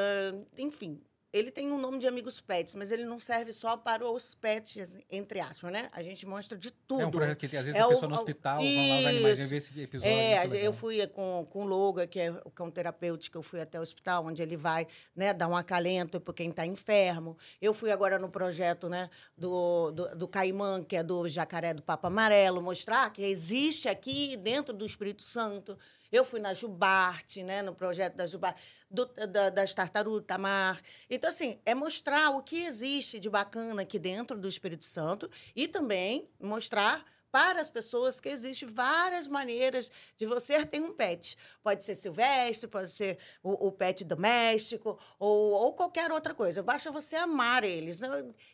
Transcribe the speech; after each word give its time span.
enfim. 0.57 1.01
Ele 1.33 1.51
tem 1.51 1.69
um 1.71 1.77
nome 1.77 1.99
de 1.99 2.07
Amigos 2.07 2.39
Pets, 2.39 2.73
mas 2.73 2.89
ele 2.91 3.05
não 3.05 3.19
serve 3.19 3.51
só 3.51 3.75
para 3.75 4.09
os 4.09 4.33
pets, 4.33 4.95
entre 5.11 5.41
aspas, 5.41 5.71
né? 5.71 5.89
A 5.91 6.01
gente 6.01 6.25
mostra 6.25 6.57
de 6.57 6.71
tudo. 6.71 7.01
É 7.01 7.05
um 7.05 7.11
projeto 7.11 7.37
que 7.37 7.47
tem, 7.49 7.59
às 7.59 7.65
vezes 7.65 7.77
É 7.79 7.83
a 7.83 7.85
o- 7.85 7.89
pessoa 7.89 8.07
no 8.07 8.15
o- 8.15 8.17
hospital, 8.19 8.57
vão 8.63 8.65
lá 8.89 8.99
os 8.99 9.05
animais, 9.05 9.39
Isso. 9.39 9.49
ver 9.49 9.55
esse 9.57 9.81
episódio. 9.81 10.11
É, 10.15 10.43
legal. 10.43 10.55
eu 10.57 10.71
fui 10.73 11.05
com, 11.07 11.45
com 11.49 11.63
o 11.63 11.65
Loga, 11.65 12.07
que 12.07 12.19
é 12.19 12.31
o 12.45 12.49
cão 12.49 12.71
terapêutico, 12.71 13.37
eu 13.37 13.43
fui 13.43 13.59
até 13.59 13.77
o 13.77 13.81
hospital, 13.83 14.25
onde 14.25 14.41
ele 14.41 14.55
vai 14.55 14.87
né, 15.15 15.33
dar 15.33 15.47
um 15.49 15.55
acalento 15.55 16.19
para 16.21 16.33
quem 16.33 16.49
está 16.49 16.65
enfermo. 16.65 17.37
Eu 17.61 17.73
fui 17.73 17.91
agora 17.91 18.17
no 18.17 18.29
projeto 18.29 18.87
né, 18.87 19.09
do, 19.37 19.91
do, 19.91 20.15
do 20.15 20.27
Caimã, 20.29 20.81
que 20.83 20.95
é 20.95 21.03
do 21.03 21.27
jacaré 21.27 21.73
do 21.73 21.81
Papa 21.81 22.07
Amarelo, 22.07 22.61
mostrar 22.61 23.11
que 23.11 23.21
existe 23.21 23.89
aqui 23.89 24.37
dentro 24.37 24.73
do 24.73 24.85
Espírito 24.85 25.23
Santo. 25.23 25.77
Eu 26.11 26.23
fui 26.23 26.39
na 26.39 26.53
Jubarte, 26.53 27.43
né, 27.43 27.61
no 27.61 27.73
projeto 27.73 28.15
da 28.15 28.27
Jubarte, 28.27 28.61
da, 28.89 29.49
das 29.49 29.73
tartarugas 29.73 30.25
Tamar. 30.25 30.81
Então, 31.09 31.29
assim, 31.29 31.59
é 31.65 31.75
mostrar 31.75 32.29
o 32.31 32.41
que 32.41 32.63
existe 32.63 33.19
de 33.19 33.29
bacana 33.29 33.81
aqui 33.81 33.99
dentro 33.99 34.37
do 34.37 34.47
Espírito 34.47 34.85
Santo 34.85 35.29
e 35.55 35.67
também 35.67 36.29
mostrar 36.39 37.05
para 37.31 37.59
as 37.61 37.69
pessoas 37.69 38.19
que 38.19 38.29
existem 38.29 38.67
várias 38.67 39.27
maneiras 39.27 39.91
de 40.15 40.25
você 40.25 40.65
ter 40.65 40.81
um 40.81 40.93
pet. 40.93 41.37
Pode 41.61 41.83
ser 41.83 41.95
silvestre, 41.95 42.67
pode 42.67 42.89
ser 42.89 43.17
o, 43.43 43.67
o 43.67 43.71
pet 43.71 44.03
doméstico 44.03 44.97
ou, 45.19 45.51
ou, 45.51 45.73
qualquer 45.73 46.11
outra 46.11 46.33
coisa. 46.33 46.63
Basta 46.63 46.89
você 46.89 47.15
amar 47.15 47.63
eles 47.63 47.99
né? 47.99 48.07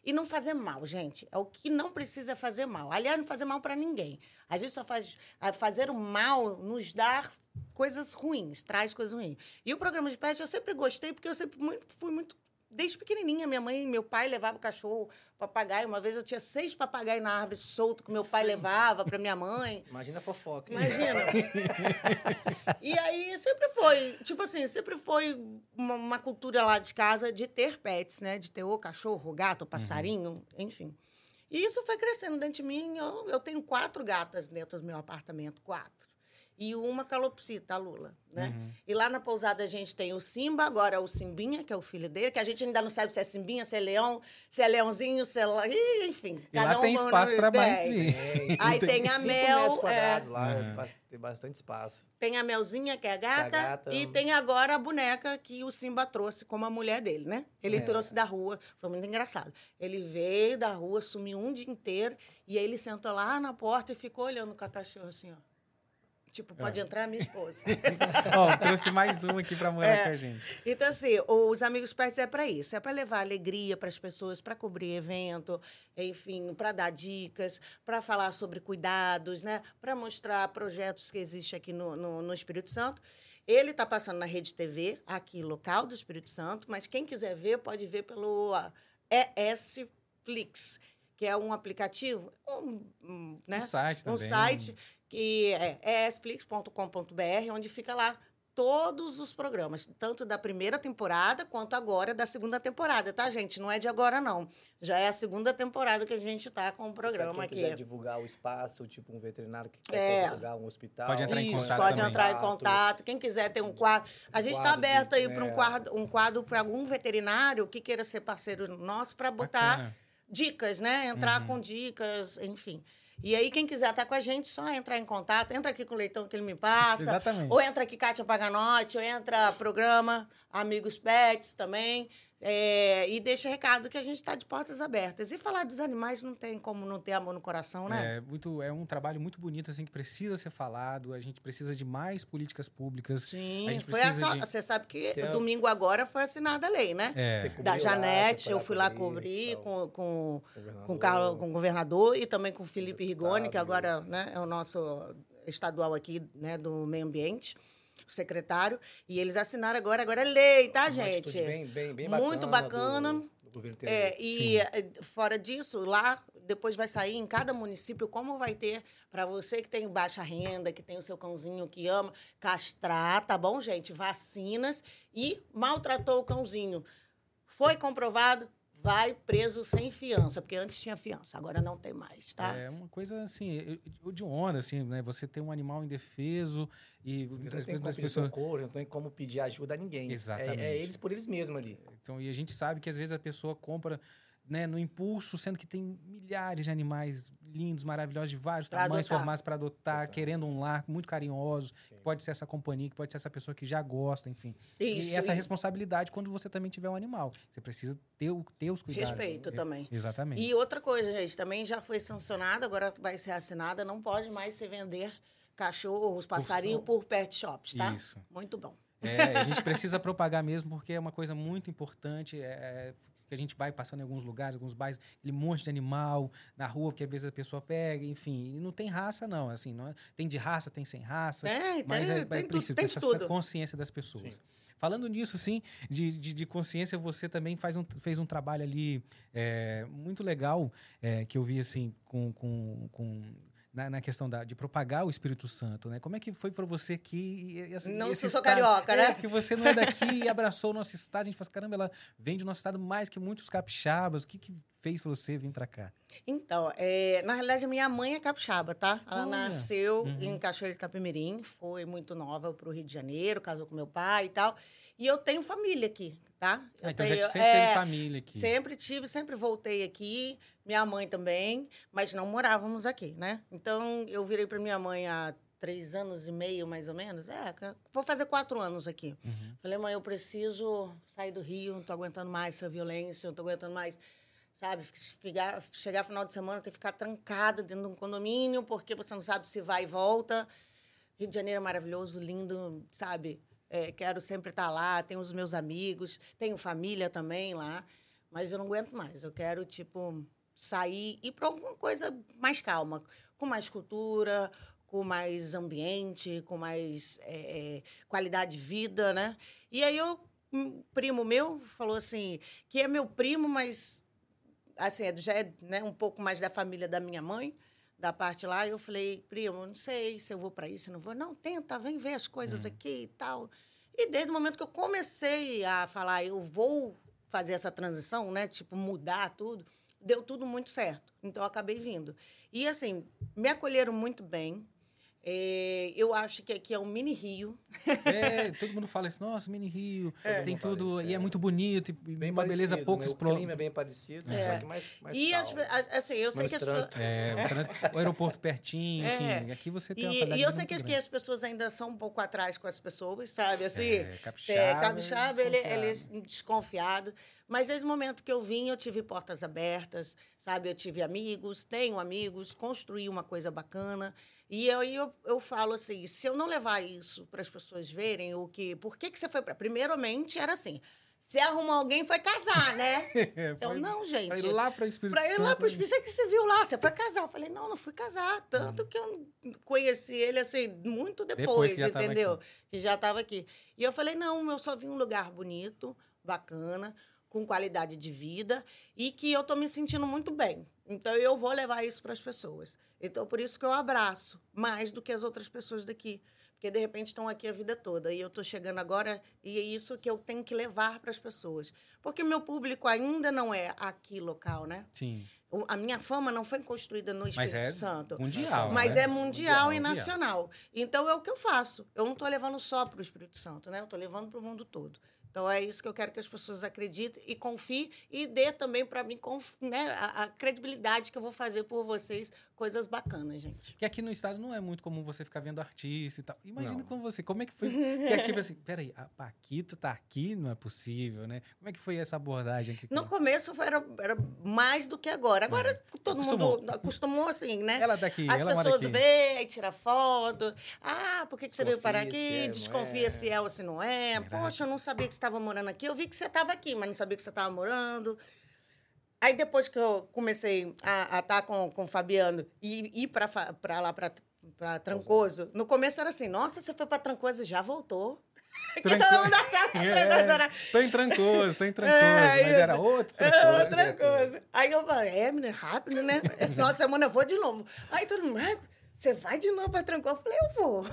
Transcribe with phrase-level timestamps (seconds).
[0.04, 1.28] e não fazer mal, gente.
[1.32, 2.92] É o que não precisa fazer mal.
[2.92, 4.20] Aliás, não fazer mal para ninguém.
[4.50, 5.18] A gente só faz
[5.54, 7.32] fazer o mal nos dar
[7.74, 9.38] coisas ruins, traz coisas ruins.
[9.66, 11.60] E o programa de pet eu sempre gostei porque eu sempre
[12.00, 12.36] fui muito
[12.74, 15.88] desde pequenininha, minha mãe e meu pai levavam cachorro, papagaio.
[15.88, 18.56] Uma vez eu tinha seis papagaios na árvore solto que meu pai seis.
[18.56, 19.84] levava para minha mãe.
[19.90, 20.74] Imagina a fofoca.
[20.74, 21.20] Imagina.
[22.82, 25.40] e aí sempre foi, tipo assim, sempre foi
[25.76, 28.40] uma, uma, cultura lá de casa de ter pets, né?
[28.40, 30.44] De ter o cachorro, o gato, o passarinho, uhum.
[30.58, 30.98] enfim.
[31.50, 32.98] E isso foi crescendo dentro de mim.
[32.98, 36.13] Eu, eu tenho quatro gatas dentro do meu apartamento, quatro
[36.58, 38.48] e uma calopsita, a Lula, né?
[38.48, 38.72] Uhum.
[38.88, 41.82] E lá na pousada a gente tem o Simba, agora o Simbinha, que é o
[41.82, 44.62] filho dele, que a gente ainda não sabe se é Simbinha, se é leão, se
[44.62, 46.06] é leãozinho, se é...
[46.06, 46.44] enfim.
[46.52, 48.16] E cada lá um tem espaço para mais vir.
[48.16, 49.80] É, Aí tem, tem a Mel...
[49.88, 50.20] É...
[50.28, 50.86] lá, uhum.
[51.10, 52.08] tem bastante espaço.
[52.20, 54.80] Tem a Melzinha, que é a gata, que é a gata e tem agora a
[54.80, 57.46] boneca que o Simba trouxe como a mulher dele, né?
[57.62, 57.82] Ele é.
[57.82, 59.54] trouxe da rua, foi muito engraçado.
[59.80, 62.16] Ele veio da rua, sumiu um dia inteiro,
[62.48, 65.53] e aí ele sentou lá na porta e ficou olhando o cachorro assim, ó.
[66.34, 66.84] Tipo, pode é.
[66.84, 67.64] entrar minha esposa.
[68.36, 70.04] Ó, trouxe mais um aqui para morar é.
[70.04, 70.42] com a gente.
[70.66, 72.76] Então, assim, os Amigos Pets é para isso.
[72.76, 75.62] É para levar alegria para as pessoas, para cobrir evento,
[75.96, 79.62] enfim, para dar dicas, para falar sobre cuidados, né?
[79.80, 83.00] Para mostrar projetos que existem aqui no, no, no Espírito Santo.
[83.46, 87.60] Ele está passando na Rede TV, aqui local do Espírito Santo, mas quem quiser ver,
[87.60, 88.54] pode ver pelo
[89.08, 89.82] ES
[90.26, 90.80] Flix,
[91.16, 93.60] que é um aplicativo, um, um, né?
[93.60, 94.14] um site também.
[94.16, 94.76] Um site
[95.14, 98.18] que é esplix.com.br, onde fica lá
[98.56, 103.60] todos os programas, tanto da primeira temporada quanto agora da segunda temporada, tá, gente?
[103.60, 104.50] Não é de agora, não.
[104.82, 107.56] Já é a segunda temporada que a gente está com o programa quem aqui.
[107.58, 110.24] quiser divulgar o espaço, tipo um veterinário que quer é.
[110.24, 111.06] divulgar um hospital.
[111.06, 112.10] Pode entrar Isso, em contato pode também.
[112.10, 113.04] entrar em contato.
[113.04, 114.12] Quem quiser ter um quadro.
[114.32, 115.52] A gente está aberto aí para um é.
[115.52, 119.96] quadro, um quadro para algum veterinário que queira ser parceiro nosso para botar Bacana.
[120.28, 121.06] dicas, né?
[121.06, 121.48] Entrar uhum.
[121.48, 122.84] com dicas, enfim.
[123.22, 125.52] E aí, quem quiser estar com a gente, só entrar em contato.
[125.52, 127.04] Entra aqui com o Leitão que ele me passa.
[127.04, 127.52] Exatamente.
[127.52, 132.08] Ou entra aqui Kátia Paganotti, ou entra programa Amigos Pets também.
[132.46, 135.32] É, e deixa recado que a gente está de portas abertas.
[135.32, 138.18] E falar dos animais não tem como não ter amor no coração, né?
[138.18, 141.14] É, muito, é um trabalho muito bonito, assim, que precisa ser falado.
[141.14, 143.24] A gente precisa de mais políticas públicas.
[143.24, 144.40] Sim, foi essa, de...
[144.42, 145.32] você sabe que Tem...
[145.32, 147.14] domingo agora foi assinada a lei, né?
[147.16, 147.48] É.
[147.62, 150.42] Da Janete, eu fui lá cobrir, com, com,
[150.86, 154.40] com, Carlos, com o governador e também com o Felipe Rigoni, que agora né, é
[154.40, 155.16] o nosso
[155.48, 157.56] estadual aqui né, do meio ambiente
[158.14, 161.42] secretário, e eles assinaram agora, agora é lei, tá, Uma gente?
[161.42, 162.28] Bem, bem, bem bacana.
[162.28, 163.14] Muito bacana.
[163.14, 164.58] Do, do governo é, e Sim.
[164.58, 169.62] Eh, fora disso, lá depois vai sair em cada município como vai ter para você
[169.62, 173.94] que tem baixa renda, que tem o seu cãozinho que ama, castrar, tá bom, gente?
[173.94, 176.84] Vacinas e maltratou o cãozinho.
[177.46, 178.50] Foi comprovado,
[178.84, 182.54] vai preso sem fiança, porque antes tinha fiança, agora não tem mais, tá?
[182.54, 183.78] É uma coisa assim,
[184.12, 185.02] de onda, assim, né?
[185.02, 186.70] Você tem um animal indefeso
[187.04, 190.12] e muitas vezes as pessoas socorro, não tem como pedir ajuda a ninguém.
[190.12, 190.60] Exatamente.
[190.60, 191.80] É, é, eles por eles mesmos ali.
[192.02, 194.02] Então, e a gente sabe que às vezes a pessoa compra
[194.50, 199.06] né, no impulso, sendo que tem milhares de animais lindos, maravilhosos, de vários pra tamanhos,
[199.06, 199.20] adotar.
[199.20, 202.96] formatos para adotar, adotar, querendo um lar muito carinhoso, que pode ser essa companhia, que
[202.96, 204.56] pode ser essa pessoa que já gosta, enfim.
[204.80, 205.32] Isso, e essa isso.
[205.32, 207.32] responsabilidade quando você também tiver um animal.
[207.52, 209.12] Você precisa ter, ter os cuidados.
[209.12, 209.88] Respeito é, também.
[209.92, 210.42] Exatamente.
[210.42, 214.56] E outra coisa, gente, também já foi sancionada, agora vai ser assinada, não pode mais
[214.56, 215.14] se vender
[215.56, 217.94] cachorros, passarinho por, por pet shops, tá?
[217.94, 218.20] Isso.
[218.32, 218.76] Muito bom.
[219.04, 222.40] É, a gente precisa propagar mesmo, porque é uma coisa muito importante.
[222.42, 222.94] É,
[223.28, 226.68] que a gente vai passando em alguns lugares, alguns bairros, aquele monte de animal na
[226.68, 228.56] rua, porque às vezes a pessoa pega, enfim.
[228.56, 229.50] E não tem raça, não.
[229.50, 231.48] Assim, não é, tem de raça, tem sem raça.
[231.50, 233.28] É, mas tem, é, tem é preciso ter essa tudo.
[233.28, 234.36] consciência das pessoas.
[234.36, 234.42] Sim.
[234.78, 239.02] Falando nisso, assim, de, de, de, consciência, você também faz um, fez um trabalho ali
[239.34, 243.22] é, muito legal, é, que eu vi, assim, com, com, com
[243.74, 246.00] na, na, questão da, de propagar o Espírito Santo, né?
[246.00, 249.06] Como é que foi para você que assim, não sou estado, carioca, né?
[249.06, 251.76] É, que você não é daqui e abraçou o nosso estado, a gente fala, caramba,
[251.76, 254.24] ela vem do nosso estado mais que muitos capixabas.
[254.24, 255.92] O que, que fez você vir para cá?
[256.28, 259.02] Então, é, na realidade, minha mãe é capixaba, tá?
[259.10, 259.30] Ela Olha.
[259.30, 260.22] nasceu uhum.
[260.22, 263.88] em Cachoeira de Itapemirim, foi muito nova para o Rio de Janeiro, casou com meu
[263.88, 264.56] pai e tal.
[265.00, 266.62] E eu tenho família aqui, tá?
[266.82, 268.38] Eu ah, então tenho, sempre é, teve família aqui.
[268.38, 270.38] Sempre tive, sempre voltei aqui.
[270.66, 273.42] Minha mãe também, mas não morávamos aqui, né?
[273.52, 277.30] Então, eu virei para minha mãe há três anos e meio, mais ou menos.
[277.30, 277.54] É,
[277.92, 279.16] vou fazer quatro anos aqui.
[279.24, 279.56] Uhum.
[279.62, 283.42] Falei, mãe, eu preciso sair do Rio, não tô aguentando mais essa violência, não tô
[283.42, 283.98] aguentando mais
[284.56, 284.84] sabe?
[284.84, 289.14] Ficar, chegar final de semana, ter que ficar trancada dentro de um condomínio, porque você
[289.14, 290.48] não sabe se vai e volta.
[291.20, 293.42] Rio de Janeiro é maravilhoso, lindo, sabe?
[293.70, 297.84] É, quero sempre estar lá, tenho os meus amigos, tenho família também lá,
[298.32, 299.24] mas eu não aguento mais.
[299.24, 303.04] Eu quero, tipo, sair e ir para alguma coisa mais calma,
[303.38, 304.50] com mais cultura,
[304.88, 309.36] com mais ambiente, com mais é, qualidade de vida, né?
[309.72, 310.20] E aí eu,
[310.52, 314.04] um primo meu falou assim, que é meu primo, mas
[314.78, 317.56] assim, é já é né, um pouco mais da família da minha mãe,
[317.98, 318.68] da parte lá.
[318.68, 321.16] Eu falei, primo, não sei se eu vou para isso, se não vou.
[321.16, 323.50] Não, tenta, vem ver as coisas aqui e tal.
[323.96, 328.48] E desde o momento que eu comecei a falar, eu vou fazer essa transição, né?
[328.48, 329.66] Tipo, mudar tudo,
[330.04, 331.14] deu tudo muito certo.
[331.22, 332.16] Então, eu acabei vindo.
[332.52, 334.68] E, assim, me acolheram muito bem.
[335.26, 337.58] É, eu acho que aqui é um mini Rio.
[338.06, 340.42] É, todo mundo fala assim, nossa, mini Rio, É.
[340.44, 341.18] tem tudo, isso, e é é.
[341.18, 343.32] muito bonito, e Bem uma beleza parecido, pouco né?
[343.32, 344.54] O clima é bem parecido, É.
[344.54, 345.54] só que mais, mais E, as,
[345.94, 346.98] assim, eu sei que as trânsito.
[347.00, 347.36] É,
[347.94, 349.16] o, aeroporto pertinho, É.
[349.16, 351.90] enfim, aqui você tem uma E, e eu sei que, que as pessoas ainda são
[351.90, 353.64] um pouco atrás com as pessoas, sabe?
[353.64, 357.14] Assim, É, capixaba, é, capixaba, ele, ele é desconfiado.
[357.48, 360.70] Mas desde o momento que eu vim, eu tive portas abertas, sabe?
[360.70, 364.14] Eu tive amigos, tenho amigos, construí uma coisa bacana.
[364.50, 368.36] E aí eu, eu falo assim, se eu não levar isso para as pessoas verem
[368.36, 368.76] o que...
[368.76, 369.56] Por que, que você foi para...
[369.56, 370.80] Primeiramente, era assim,
[371.24, 373.10] você arrumou alguém foi casar, né?
[373.36, 374.28] É, Então, foi- não, gente.
[374.28, 376.46] Pra ir lá para o Espírito Pra ir lá pro Espírito Santo, que você viu
[376.46, 377.22] lá, você foi casar.
[377.22, 378.46] Eu falei, não, não fui casar.
[378.50, 379.28] Tanto que eu
[379.64, 382.38] conheci ele, assim, muito depois, Depois que entendeu?
[382.70, 383.48] Que já estava aqui.
[383.78, 386.94] E eu falei, não, eu só vim um lugar bonito, bacana,
[387.34, 388.64] com qualidade de vida
[388.96, 390.68] e que eu tô me sentindo muito bem.
[390.86, 392.78] Então, eu vou levar isso para as pessoas.
[393.02, 396.22] Então, por isso que eu abraço mais do que as outras pessoas daqui.
[396.54, 398.14] Porque, de repente, estão aqui a vida toda.
[398.14, 401.18] E eu estou chegando agora e é isso que eu tenho que levar para as
[401.18, 401.74] pessoas.
[402.04, 404.86] Porque meu público ainda não é aqui local, né?
[404.92, 405.26] Sim,
[405.68, 408.16] A minha fama não foi construída no Espírito mas é Santo.
[408.22, 409.02] mundial, Mas né?
[409.02, 409.96] é mundial, e mundial.
[409.96, 410.50] nacional.
[410.74, 411.86] Então é o que eu faço.
[411.96, 413.80] Eu não estou levando só para o Espírito Santo, né?
[413.80, 415.00] Eu estou levando para o mundo todo.
[415.34, 418.86] Então é isso que eu quero que as pessoas acreditem e confiem e dê também
[418.86, 419.20] para mim
[419.60, 423.72] né, a, a credibilidade que eu vou fazer por vocês, coisas bacanas, gente.
[423.72, 426.38] Porque aqui no estado não é muito comum você ficar vendo artista e tal.
[426.46, 427.72] Imagina com você, como é que foi?
[427.72, 430.36] Que aqui, assim, peraí, a Paquita tá aqui?
[430.36, 431.42] Não é possível, né?
[431.58, 432.88] Como é que foi essa abordagem aqui?
[432.92, 435.46] No começo foi- era, era mais do que agora.
[435.48, 436.60] Agora todo Acostumou.
[436.60, 437.80] mundo acostumou assim, né?
[437.82, 440.54] Ela daqui, As ela pessoas veem, aí tira foto.
[440.80, 442.44] Ah, por que, que você veio parar aqui?
[442.44, 443.10] é, Desconfia é.
[443.10, 444.22] se é ou se não é.
[444.22, 444.40] Será?
[444.40, 445.86] Poxa, eu não sabia que você estava morando aqui.
[445.86, 448.18] Eu vi que você estava aqui, mas não sabia que você estava morando.
[449.22, 453.94] Aí depois que eu comecei a estar com, com o Fabiano e ir para lá
[453.94, 454.12] para
[454.80, 458.22] Trancoso, no começo era assim, nossa, você foi para Trancoso e já voltou.
[458.76, 459.36] Que Tranco- todo mundo
[459.72, 460.44] que Trancoso era...
[460.46, 463.64] É, tô em Trancoso, tô em Trancoso, É, mas era outro É, Trancoso.
[463.64, 464.44] outra coisa.
[464.54, 466.22] Aí eu falei, é, menino, rápido, né?
[466.40, 467.66] Esse final de semana eu vou de novo.
[467.92, 468.58] Aí todo mundo, "Ah,
[468.94, 470.18] você vai de novo pra Trancoso?
[470.18, 470.86] Eu falei, eu vou.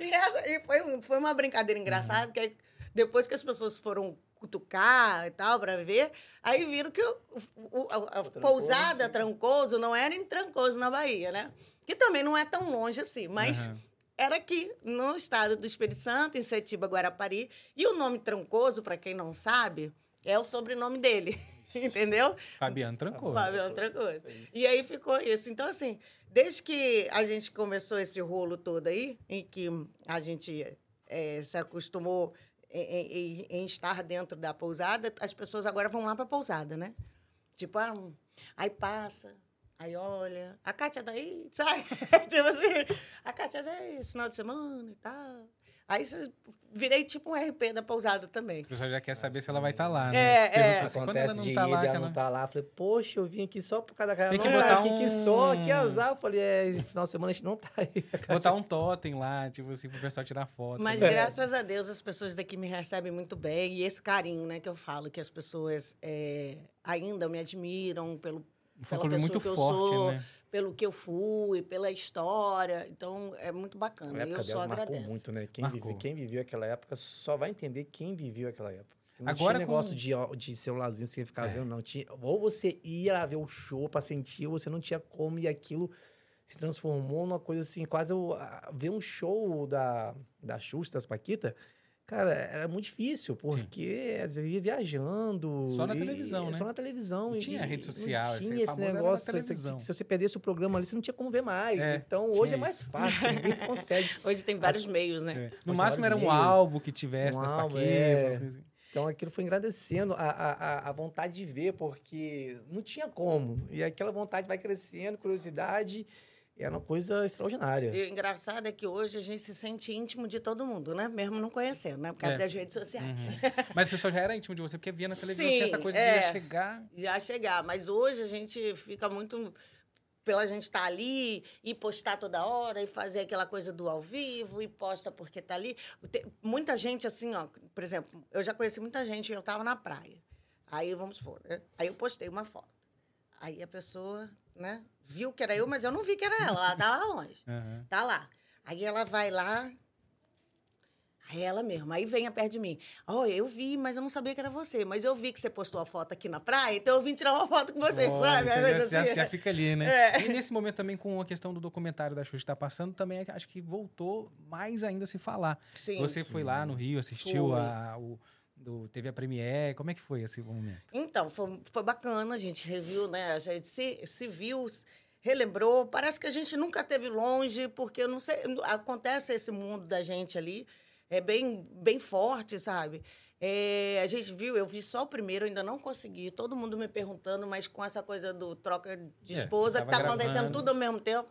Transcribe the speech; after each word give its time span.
e 0.00 0.10
essa- 0.14 0.48
e 0.48 0.60
foi, 0.64 1.02
foi 1.02 1.18
uma 1.18 1.34
brincadeira 1.34 1.78
engraçada, 1.80 2.30
que 2.32 2.40
aí, 2.40 2.56
depois 2.96 3.26
que 3.26 3.34
as 3.34 3.42
pessoas 3.42 3.78
foram 3.78 4.18
cutucar 4.34 5.26
e 5.26 5.30
tal, 5.30 5.60
pra 5.60 5.76
ver, 5.84 6.10
aí 6.42 6.64
viram 6.64 6.90
que 6.90 7.02
o, 7.02 7.16
o- 7.56 7.88
a, 7.90 7.96
a 7.96 8.22
Trancoso, 8.24 8.40
pousada. 8.40 9.08
Trancoso 9.08 9.78
não 9.78 9.94
era 9.94 10.14
em 10.14 10.24
Trancoso, 10.24 10.78
na 10.78 10.90
Bahia, 10.90 11.30
né? 11.30 11.52
Que 11.84 11.94
também 11.94 12.22
não 12.22 12.36
é 12.36 12.44
tão 12.44 12.70
longe 12.70 13.00
assim, 13.00 13.28
mas 13.28 13.66
Aham. 13.66 13.78
era 14.16 14.36
aqui, 14.36 14.72
no 14.82 15.14
estado 15.16 15.56
do 15.56 15.66
Espírito 15.66 16.00
Santo, 16.00 16.36
em 16.38 16.42
Setiba, 16.42 16.86
Guarapari. 16.86 17.50
E 17.76 17.86
o 17.86 17.92
nome 17.96 18.18
Trancoso, 18.18 18.82
para 18.82 18.96
quem 18.96 19.14
não 19.14 19.32
sabe, 19.32 19.92
é 20.24 20.38
o 20.38 20.44
sobrenome 20.44 20.98
dele. 20.98 21.38
Entendeu? 21.74 22.34
Fabiano 22.58 22.96
Trancoso. 22.96 23.34
Fabiano 23.34 23.74
Trancoso. 23.74 24.22
E 24.54 24.66
aí 24.66 24.82
ficou 24.84 25.18
isso. 25.18 25.50
Então, 25.50 25.66
assim, 25.68 25.98
desde 26.28 26.62
que 26.62 27.08
a 27.10 27.24
gente 27.24 27.50
começou 27.50 27.98
esse 27.98 28.20
rolo 28.20 28.56
todo 28.56 28.86
aí, 28.88 29.18
em 29.28 29.42
que 29.44 29.68
a 30.06 30.20
gente 30.20 30.76
eh, 31.08 31.40
se 31.42 31.56
acostumou 31.58 32.32
em, 32.70 33.40
em- 33.40 33.46
em- 33.50 33.64
estar 33.64 34.02
dentro 34.02 34.36
da 34.36 34.52
pousada, 34.54 35.12
as 35.20 35.32
pessoas 35.34 35.66
agora 35.66 35.88
vão 35.88 36.04
lá 36.04 36.14
para 36.14 36.24
a 36.24 36.28
pousada, 36.28 36.76
né? 36.76 36.94
Tipo, 37.54 37.78
ah, 37.78 37.92
aí 38.56 38.68
passa, 38.70 39.34
aí 39.78 39.96
olha, 39.96 40.58
a 40.64 40.72
Kátia 40.72 41.02
daí, 41.02 41.48
sabe? 41.52 41.82
tipo 42.28 42.48
assim, 42.48 42.94
a 43.24 43.32
Kátia 43.32 43.62
daí, 43.62 44.02
final 44.04 44.28
de 44.28 44.34
semana 44.34 44.90
e 44.92 44.96
tal. 44.96 45.48
Aí 45.88 46.02
isso- 46.02 46.32
virei 46.72 47.04
tipo 47.04 47.30
um 47.30 47.34
RP 47.34 47.72
da 47.72 47.82
pousada 47.82 48.28
também. 48.28 48.62
O 48.62 48.66
pessoal 48.66 48.90
já 48.90 49.00
quer 49.00 49.14
saber 49.14 49.40
se 49.40 49.48
ela 49.48 49.60
vai 49.60 49.70
estar 49.70 49.88
lá, 49.88 50.10
né? 50.10 50.18
É, 50.18 50.58
é. 50.58 50.80
Assim, 50.80 50.98
quando 50.98 51.16
ela 51.16 51.20
Acontece 51.32 51.36
não 51.38 51.44
de 51.44 51.54
tá 51.54 51.66
ir 51.68 51.70
lá, 51.72 51.84
e 51.84 51.86
ela 51.88 51.98
não 52.00 52.12
tá 52.12 52.28
lá. 52.28 52.42
Eu 52.42 52.48
Falei, 52.48 52.68
poxa, 52.76 53.18
eu 53.20 53.24
vim 53.24 53.44
aqui 53.44 53.62
só 53.62 53.80
por 53.80 53.94
causa 53.94 54.12
da 54.12 54.16
cara. 54.16 54.30
Tem 54.30 54.38
que 54.38 54.46
não, 54.48 54.60
botar 54.60 54.78
aqui 54.80 54.98
que 54.98 55.08
só, 55.08 55.52
um- 55.52 55.64
que 55.64 55.70
azar. 55.72 56.10
Eu 56.10 56.16
falei, 56.16 56.38
é, 56.40 56.66
esse 56.66 56.82
final 56.82 57.04
de 57.04 57.10
semana 57.10 57.30
a 57.30 57.32
gente 57.32 57.44
não 57.44 57.56
tá 57.56 57.70
aí. 57.78 58.04
Botar 58.28 58.52
um 58.52 58.62
totem 58.62 59.14
lá, 59.14 59.48
tipo 59.48 59.70
assim, 59.70 59.88
pro 59.88 59.98
pessoal 60.00 60.22
tirar 60.24 60.44
foto. 60.44 60.82
Mas 60.82 61.00
né? 61.00 61.08
graças 61.08 61.52
a 61.54 61.62
Deus 61.62 61.88
as 61.88 62.02
pessoas 62.02 62.34
daqui 62.34 62.56
me 62.58 62.66
recebem 62.66 63.10
muito 63.10 63.34
bem. 63.36 63.74
E 63.76 63.82
esse 63.82 64.02
carinho, 64.02 64.44
né, 64.46 64.60
que 64.60 64.68
eu 64.68 64.76
falo, 64.76 65.10
que 65.10 65.20
as 65.20 65.30
pessoas 65.30 65.96
é, 66.02 66.58
ainda 66.84 67.26
me 67.26 67.38
admiram 67.38 68.18
pelo, 68.18 68.38
um 68.38 68.44
pela 68.88 69.02
pessoa 69.02 69.18
muito 69.20 69.40
que 69.40 69.48
eu 69.48 69.54
forte, 69.54 69.94
sou, 69.94 70.12
né? 70.12 70.24
pelo 70.50 70.74
que 70.74 70.86
eu 70.86 70.92
fui, 70.92 71.62
pela 71.62 71.90
história. 71.90 72.86
Então, 72.90 73.34
é 73.38 73.50
muito 73.52 73.76
A 73.76 73.80
bacana. 73.80 74.22
época 74.22 74.40
eu 74.40 74.44
só 74.44 74.52
delas 74.54 74.68
marcou 74.68 74.82
agradeço. 74.84 75.08
muito, 75.08 75.32
né? 75.32 75.48
Quem, 75.52 75.62
Marcou. 75.62 75.80
vive- 75.82 75.94
quem 75.98 76.14
viveu 76.14 76.40
aquela 76.42 76.66
época 76.66 76.94
só 76.96 77.36
vai 77.36 77.50
entender 77.50 77.84
quem 77.84 78.14
viveu 78.14 78.48
aquela 78.48 78.72
época. 78.72 78.96
Não 79.18 79.28
Agora 79.30 79.54
tinha 79.56 79.66
com- 79.66 79.72
negócio 79.72 79.94
de, 79.94 80.10
de 80.36 80.54
celularzinho 80.54 81.06
você 81.06 81.24
ficar 81.24 81.46
É. 81.46 81.54
vendo, 81.54 81.64
não. 81.66 81.80
Tinha, 81.80 82.04
ou 82.20 82.38
você 82.38 82.78
ia 82.84 83.14
lá 83.14 83.24
ver 83.26 83.36
o 83.36 83.46
show 83.46 83.88
pra 83.88 84.00
sentir, 84.02 84.46
ou 84.46 84.58
você 84.58 84.68
não 84.68 84.78
tinha 84.80 85.00
como, 85.00 85.38
e 85.38 85.48
aquilo 85.48 85.90
se 86.44 86.56
transformou 86.58 87.26
numa 87.26 87.40
coisa 87.40 87.62
assim, 87.62 87.84
quase 87.86 88.12
a- 88.12 88.70
ver 88.74 88.90
um 88.90 89.00
show 89.00 89.66
da, 89.66 90.14
da 90.42 90.58
Xuxa, 90.58 90.92
das 90.92 91.06
Paquita. 91.06 91.56
Cara, 92.06 92.32
era 92.32 92.68
muito 92.68 92.84
difícil, 92.84 93.34
porque 93.34 94.16
às 94.24 94.36
vezes 94.36 94.52
ia 94.52 94.60
viajando. 94.60 95.66
Só 95.66 95.86
na 95.88 95.94
e- 95.96 95.98
televisão, 95.98 96.50
né? 96.52 96.56
Só 96.56 96.64
na 96.64 96.72
televisão. 96.72 97.30
Não 97.30 97.36
e- 97.36 97.40
tinha 97.40 97.64
e 97.64 97.66
rede 97.66 97.84
social, 97.84 98.32
Não 98.34 98.38
tinha 98.40 98.62
esse 98.62 98.78
negócio. 98.80 99.24
se- 99.26 99.32
televisão. 99.32 99.78
Se, 99.80 99.86
você 99.92 100.04
perdesse 100.04 100.36
o 100.36 100.40
programa 100.40 100.78
ali, 100.78 100.86
você 100.86 100.94
não 100.94 101.02
tinha 101.02 101.12
como 101.14 101.30
ver 101.30 101.42
mais. 101.42 101.80
É, 101.80 101.96
então, 101.96 102.30
hoje 102.30 102.54
é 102.54 102.56
mais 102.56 102.80
isso. 102.80 102.90
fácil, 102.90 103.32
ninguém 103.32 103.52
consegue. 103.66 104.08
Hoje 104.22 104.44
tem 104.44 104.56
vários 104.56 104.86
meios, 104.86 105.24
né? 105.24 105.32
É. 105.36 105.50
No 105.66 105.74
Mas 105.74 105.76
máximo 105.76 106.04
era 106.06 106.14
um 106.14 106.20
meios. 106.20 106.32
álbum 106.34 106.78
que 106.78 106.92
tivesse 106.92 107.36
Um 107.38 107.42
das 107.42 107.50
álbum, 107.50 107.74
Paquitas. 107.74 107.90
é. 107.90 108.28
assim. 108.28 108.64
Então 108.88 109.08
aquilo 109.08 109.30
foi 109.32 109.42
agradecendo 109.44 110.14
a, 110.14 110.30
a, 110.30 110.88
a 110.88 110.92
vontade 110.92 111.34
de 111.34 111.44
ver, 111.44 111.72
porque 111.72 112.58
não 112.70 112.80
tinha 112.82 113.08
como. 113.08 113.66
E 113.70 113.82
aquela 113.82 114.12
vontade 114.12 114.46
vai 114.46 114.56
crescendo, 114.58 115.18
curiosidade. 115.18 116.06
Era 116.58 116.70
uma 116.70 116.80
coisa 116.80 117.24
extraordinária. 117.24 117.94
E 117.94 118.02
o 118.02 118.08
engraçado 118.08 118.66
é 118.66 118.72
que 118.72 118.86
hoje 118.86 119.18
a 119.18 119.20
gente 119.20 119.40
se 119.40 119.54
sente 119.54 119.92
íntimo 119.92 120.26
de 120.26 120.40
todo 120.40 120.64
mundo, 120.66 120.94
né? 120.94 121.06
Mesmo 121.06 121.38
não 121.38 121.50
conhecendo, 121.50 121.98
né? 121.98 122.12
Por 122.12 122.20
causa 122.20 122.36
É. 122.36 122.38
das 122.38 122.52
redes 122.52 122.72
sociais. 122.72 123.26
Uhum. 123.26 123.34
Mas 123.74 123.86
o 123.88 123.90
pessoal 123.90 124.10
já 124.10 124.20
era 124.20 124.34
íntimo 124.34 124.54
de 124.54 124.62
você, 124.62 124.78
porque 124.78 124.90
via 124.90 125.06
na 125.06 125.14
televisão, 125.16 125.44
Sim, 125.46 125.52
tinha 125.52 125.64
essa 125.66 125.78
coisa 125.78 125.98
é. 125.98 126.20
de 126.20 126.32
chegar. 126.32 126.82
Já 126.96 127.20
chegar. 127.20 127.62
Mas 127.62 127.88
hoje 127.88 128.22
a 128.22 128.26
gente 128.26 128.74
fica 128.74 129.06
muito 129.08 129.52
pela 130.24 130.46
gente 130.46 130.62
estar 130.62 130.82
ali 130.84 131.44
e 131.62 131.74
postar 131.74 132.16
toda 132.16 132.44
hora 132.44 132.82
e 132.82 132.86
fazer 132.86 133.20
aquela 133.20 133.46
coisa 133.46 133.72
do 133.72 133.88
ao 133.88 134.00
vivo 134.00 134.60
e 134.62 134.66
posta 134.66 135.12
porque 135.12 135.42
tá 135.42 135.54
ali. 135.54 135.76
Tem 136.10 136.24
muita 136.42 136.76
gente 136.76 137.06
assim, 137.06 137.34
ó, 137.34 137.46
por 137.74 137.84
exemplo, 137.84 138.24
eu 138.32 138.42
já 138.42 138.52
conheci 138.52 138.80
muita 138.80 139.04
gente, 139.06 139.30
eu 139.30 139.40
estava 139.40 139.62
na 139.62 139.76
praia. 139.76 140.20
Aí 140.68 140.94
vamos 140.94 141.18
supor, 141.18 141.40
né? 141.48 141.60
aí 141.78 141.86
eu 141.86 141.94
postei 141.94 142.28
uma 142.28 142.44
foto. 142.44 142.75
Aí 143.40 143.62
a 143.62 143.66
pessoa, 143.66 144.30
né, 144.54 144.82
viu 145.04 145.32
que 145.32 145.42
era 145.42 145.54
eu, 145.54 145.66
mas 145.66 145.84
eu 145.84 145.92
não 145.92 146.02
vi 146.02 146.16
que 146.16 146.24
era 146.24 146.36
ela, 146.44 146.66
ela 146.68 146.76
tá 146.76 146.96
lá 146.96 147.04
longe. 147.04 147.42
Aham. 147.46 147.86
Tá 147.88 148.02
lá. 148.02 148.28
Aí 148.64 148.84
ela 148.84 149.04
vai 149.04 149.30
lá. 149.30 149.70
Aí 151.28 151.42
ela 151.42 151.60
mesma. 151.60 151.96
Aí 151.96 152.06
vem 152.06 152.30
perto 152.30 152.52
de 152.52 152.58
mim. 152.60 152.78
Olha, 153.04 153.32
eu 153.32 153.48
vi, 153.48 153.76
mas 153.76 153.96
eu 153.96 154.02
não 154.02 154.08
sabia 154.08 154.32
que 154.32 154.40
era 154.40 154.48
você. 154.48 154.84
Mas 154.84 155.02
eu 155.02 155.12
vi 155.14 155.32
que 155.32 155.40
você 155.40 155.50
postou 155.50 155.80
a 155.80 155.84
foto 155.86 156.12
aqui 156.12 156.28
na 156.28 156.38
praia, 156.38 156.76
então 156.76 156.94
eu 156.94 157.02
vim 157.02 157.14
tirar 157.16 157.32
uma 157.34 157.48
foto 157.48 157.72
com 157.72 157.80
você, 157.80 158.06
Olha, 158.06 158.14
sabe? 158.14 158.48
então 158.48 158.62
já, 158.62 158.70
coisa 158.70 158.90
já- 158.90 159.00
assim. 159.02 159.14
já 159.14 159.26
fica 159.26 159.50
ali, 159.50 159.74
né? 159.74 159.86
É. 160.12 160.20
E 160.24 160.28
nesse 160.28 160.52
momento 160.52 160.76
também, 160.76 160.96
com 160.96 161.20
a 161.20 161.24
questão 161.24 161.52
do 161.52 161.58
documentário 161.58 162.14
da 162.14 162.22
Xuxa 162.22 162.36
que 162.36 162.42
está 162.44 162.54
passando, 162.54 162.94
também 162.94 163.24
acho 163.26 163.48
que 163.48 163.60
voltou 163.60 164.30
mais 164.48 164.84
ainda 164.84 165.02
a 165.02 165.06
se 165.06 165.18
falar. 165.18 165.58
Sim. 165.74 165.98
Você 165.98 166.22
foi 166.22 166.44
lá 166.44 166.64
no 166.64 166.74
Rio, 166.74 166.96
assistiu 167.00 167.52
a, 167.56 167.98
o, 167.98 168.20
do, 168.56 168.88
teve 168.88 169.08
a 169.08 169.12
Premiere. 169.12 169.74
Como 169.74 169.90
é 169.90 169.94
que 169.94 170.00
foi 170.00 170.22
esse 170.22 170.42
momento? 170.42 170.82
Então, 170.92 171.28
foi, 171.30 171.60
foi 171.70 171.82
bacana, 171.82 172.34
a 172.34 172.38
gente 172.38 172.66
reviu, 172.66 173.06
né? 173.08 173.32
A 173.32 173.38
gente 173.38 173.68
se, 173.68 174.00
se 174.06 174.26
viu, 174.26 174.66
relembrou. 175.20 175.86
Parece 175.86 176.18
que 176.18 176.26
a 176.26 176.30
gente 176.30 176.56
nunca 176.56 176.82
teve 176.82 177.08
longe, 177.08 177.68
porque 177.68 178.02
eu 178.02 178.08
não 178.08 178.18
sei, 178.20 178.36
acontece 178.64 179.32
esse 179.32 179.50
mundo 179.50 179.86
da 179.86 180.02
gente 180.02 180.38
ali, 180.38 180.66
é 181.10 181.20
bem, 181.20 181.68
bem 181.72 181.98
forte, 181.98 182.58
sabe? 182.58 183.02
É, 183.38 184.00
a 184.02 184.06
gente 184.06 184.32
viu, 184.32 184.56
eu 184.56 184.66
vi 184.66 184.82
só 184.82 185.02
o 185.02 185.06
primeiro, 185.06 185.44
ainda 185.44 185.62
não 185.62 185.78
consegui. 185.78 186.30
Todo 186.30 186.56
mundo 186.56 186.78
me 186.78 186.88
perguntando, 186.88 187.46
mas 187.46 187.68
com 187.68 187.84
essa 187.84 188.02
coisa 188.02 188.32
do 188.32 188.56
troca 188.56 188.96
de 189.22 189.34
É, 189.34 189.38
esposa, 189.38 189.78
você 189.78 189.84
que 189.84 189.90
tava 189.90 190.04
tá 190.04 190.08
acontecendo 190.08 190.50
tudo 190.50 190.70
ao 190.70 190.74
mesmo 190.74 190.98
tempo. 190.98 191.28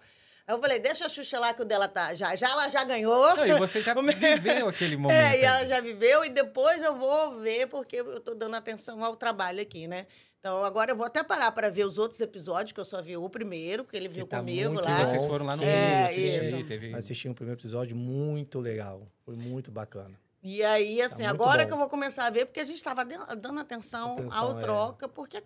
Aí 0.48 0.54
eu 0.56 0.60
falei, 0.60 0.78
deixa 0.80 1.06
a 1.06 1.10
Xuxa 1.10 1.40
lá 1.40 1.54
que 1.54 1.62
o 1.62 1.66
dela 1.66 1.88
tá. 1.88 2.14
Já, 2.14 2.36
já 2.36 2.50
ela 2.52 2.70
já 2.70 2.84
ganhou. 2.84 3.36
Não, 3.36 3.48
e 3.48 3.58
você 3.58 3.82
já 3.82 3.94
viveu 4.00 4.68
aquele 4.70 4.96
momento. 4.96 5.18
É, 5.18 5.40
e 5.42 5.44
ela 5.44 5.66
já 5.66 5.80
viveu 5.82 6.24
e 6.24 6.30
depois 6.30 6.84
eu 6.84 6.96
vou 6.96 7.40
ver, 7.40 7.68
porque 7.68 7.96
eu 7.98 8.20
tô 8.20 8.36
dando 8.36 8.56
atenção 8.56 9.04
ao 9.04 9.16
trabalho 9.16 9.62
aqui, 9.62 9.88
né? 9.88 10.06
Então 10.40 10.64
agora 10.64 10.92
eu 10.92 10.96
vou 10.96 11.08
até 11.08 11.24
parar 11.24 11.52
para 11.52 11.72
ver 11.72 11.86
os 11.88 11.98
outros 11.98 12.22
episódios, 12.22 12.72
que 12.72 12.80
eu 12.80 12.86
só 12.86 13.02
vi 13.02 13.18
o 13.18 13.28
primeiro, 13.28 13.84
que 13.84 13.98
ele 13.98 14.08
viu 14.08 14.28
tá 14.28 14.38
comigo 14.38 14.74
muito 14.74 14.86
lá. 14.88 15.00
Que 15.00 15.06
vocês 15.08 15.26
foram 15.26 15.44
lá 15.48 15.56
no 15.56 15.64
É, 15.64 16.06
Rio 16.12 16.40
assistir, 16.40 16.64
teve... 16.66 16.94
Assisti 16.94 17.28
um 17.28 17.34
primeiro 17.34 17.60
episódio 17.60 17.96
muito 17.98 18.60
legal. 18.60 19.08
Foi 19.26 19.36
muito 19.36 19.72
bacana. 19.72 20.14
E 20.44 20.64
aí, 20.64 21.02
assim, 21.02 21.24
Tá 21.24 21.32
agora 21.32 21.64
bom. 21.64 21.68
que 21.68 21.74
eu 21.74 21.78
vou 21.80 21.90
começar 21.90 22.28
a 22.28 22.30
ver, 22.30 22.46
porque 22.46 22.60
a 22.60 22.64
gente 22.64 22.76
estava 22.78 23.04
dando 23.04 23.60
atenção, 23.60 24.14
Atenção, 24.14 24.38
ao 24.38 24.58
é. 24.60 24.62
troca, 24.62 25.10
porque, 25.10 25.42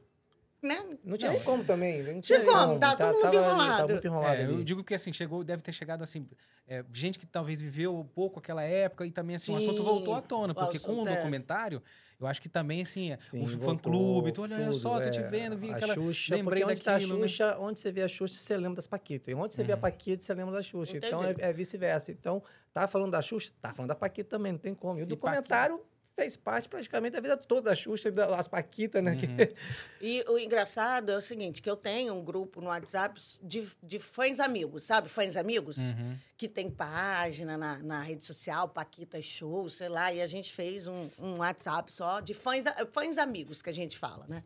né? 0.61 0.97
Não 1.03 1.17
tinha 1.17 1.31
nem 1.31 1.41
como 1.43 1.63
também. 1.63 2.03
Não 2.03 2.19
Tinha 2.21 2.39
tinha 2.39 2.51
como, 2.51 2.67
nem 2.71 2.79
tá 2.79 2.95
todo 2.95 3.13
mundo 3.13 3.21
tava 3.21 3.35
enrolado. 3.35 3.77
Tava 3.77 3.91
muito 3.93 4.07
enrolado 4.07 4.41
É, 4.41 4.45
eu 4.45 4.63
digo 4.63 4.83
que 4.83 4.93
assim, 4.93 5.13
chegou, 5.13 5.43
deve 5.43 5.61
ter 5.63 5.71
chegado 5.71 6.03
assim, 6.03 6.27
é, 6.67 6.83
gente 6.93 7.17
que 7.17 7.25
talvez 7.25 7.61
viveu 7.61 8.09
pouco 8.13 8.39
aquela 8.39 8.63
época 8.63 9.05
e 9.05 9.11
também 9.11 9.35
assim, 9.35 9.53
o 9.53 9.55
assunto 9.57 9.77
Sim, 9.77 9.83
voltou 9.83 10.13
à 10.13 10.21
tona, 10.21 10.53
porque 10.53 10.79
com 10.79 11.03
o 11.03 11.07
é. 11.07 11.15
documentário, 11.15 11.81
eu 12.19 12.27
acho 12.27 12.41
que 12.41 12.49
também 12.49 12.81
assim, 12.81 13.15
Sim, 13.17 13.41
o 13.41 13.45
voltou 13.47 13.69
fã-clube, 13.69 14.31
tu 14.33 14.41
olha, 14.41 14.73
só, 14.73 14.99
tô 14.99 15.09
te 15.09 15.19
é. 15.19 15.23
vendo, 15.23 15.57
vi 15.57 15.71
aquela, 15.71 15.93
Xuxa, 15.93 16.35
lembrei 16.35 16.63
onde 16.65 16.81
tá 16.81 16.91
a 16.91 16.93
daquilo, 16.95 17.17
né? 17.19 17.27
Xuxa, 17.27 17.57
onde 17.59 17.79
você 17.79 17.91
vê 17.91 18.03
a 18.03 18.07
Xuxa, 18.07 18.35
você 18.35 18.57
lembra 18.57 18.75
das 18.75 18.87
Paquitas. 18.87 19.27
E 19.29 19.33
onde 19.35 19.53
você 19.53 19.63
vê 19.63 19.71
a 19.71 19.75
Uhum. 19.75 19.81
Paquita, 19.81 20.21
você 20.23 20.33
lembra 20.33 20.53
da 20.55 20.61
Xuxa. 20.61 20.97
Então 20.97 21.23
é, 21.23 21.31
Entendi. 21.31 21.47
é 21.47 21.53
vice-versa. 21.53 22.11
Então, 22.11 22.43
tá 22.73 22.85
falando 22.87 23.11
da 23.11 23.21
Xuxa, 23.21 23.51
tá 23.61 23.73
falando 23.73 23.89
da 23.89 23.95
Paquita 23.95 24.29
também, 24.29 24.51
não 24.51 24.59
tem 24.59 24.75
como. 24.75 24.99
E 24.99 25.03
o 25.03 25.05
E 25.05 25.07
documentário 25.07 25.81
fez 26.19 26.35
parte 26.35 26.67
praticamente 26.67 27.13
da 27.13 27.21
vida 27.21 27.37
toda 27.37 27.69
da 27.69 27.75
Xuxa, 27.75 28.11
das 28.11 28.47
Paquitas, 28.47 29.03
né? 29.03 29.11
Uhum. 29.11 29.17
que- 29.17 29.55
E 30.01 30.23
o 30.27 30.37
engraçado 30.37 31.11
é 31.11 31.15
o 31.17 31.21
seguinte, 31.21 31.61
que 31.61 31.69
eu 31.69 31.75
tenho 31.75 32.13
um 32.13 32.23
grupo 32.23 32.61
no 32.61 32.67
WhatsApp 32.67 33.19
de, 33.43 33.67
de 33.81 33.99
fãs 33.99 34.39
amigos, 34.39 34.83
sabe? 34.83 35.07
Fãs 35.09 35.35
amigos. 35.37 35.77
Uhum. 35.91 36.17
que 36.37 36.47
tem 36.47 36.69
página 36.71 37.57
na, 37.57 37.79
na 37.79 38.01
rede 38.01 38.23
social, 38.23 38.69
Paquita 38.69 39.21
Show, 39.21 39.69
sei 39.69 39.89
lá, 39.89 40.13
e 40.13 40.21
a 40.21 40.25
gente 40.27 40.53
fez 40.53 40.87
um, 40.87 41.09
um 41.19 41.39
WhatsApp 41.39 41.91
só 41.91 42.21
de 42.21 42.33
fãs, 42.33 42.63
fãs 42.93 43.17
amigos 43.17 43.61
que 43.61 43.69
a 43.69 43.73
gente 43.73 43.97
fala, 43.97 44.25
né? 44.25 44.41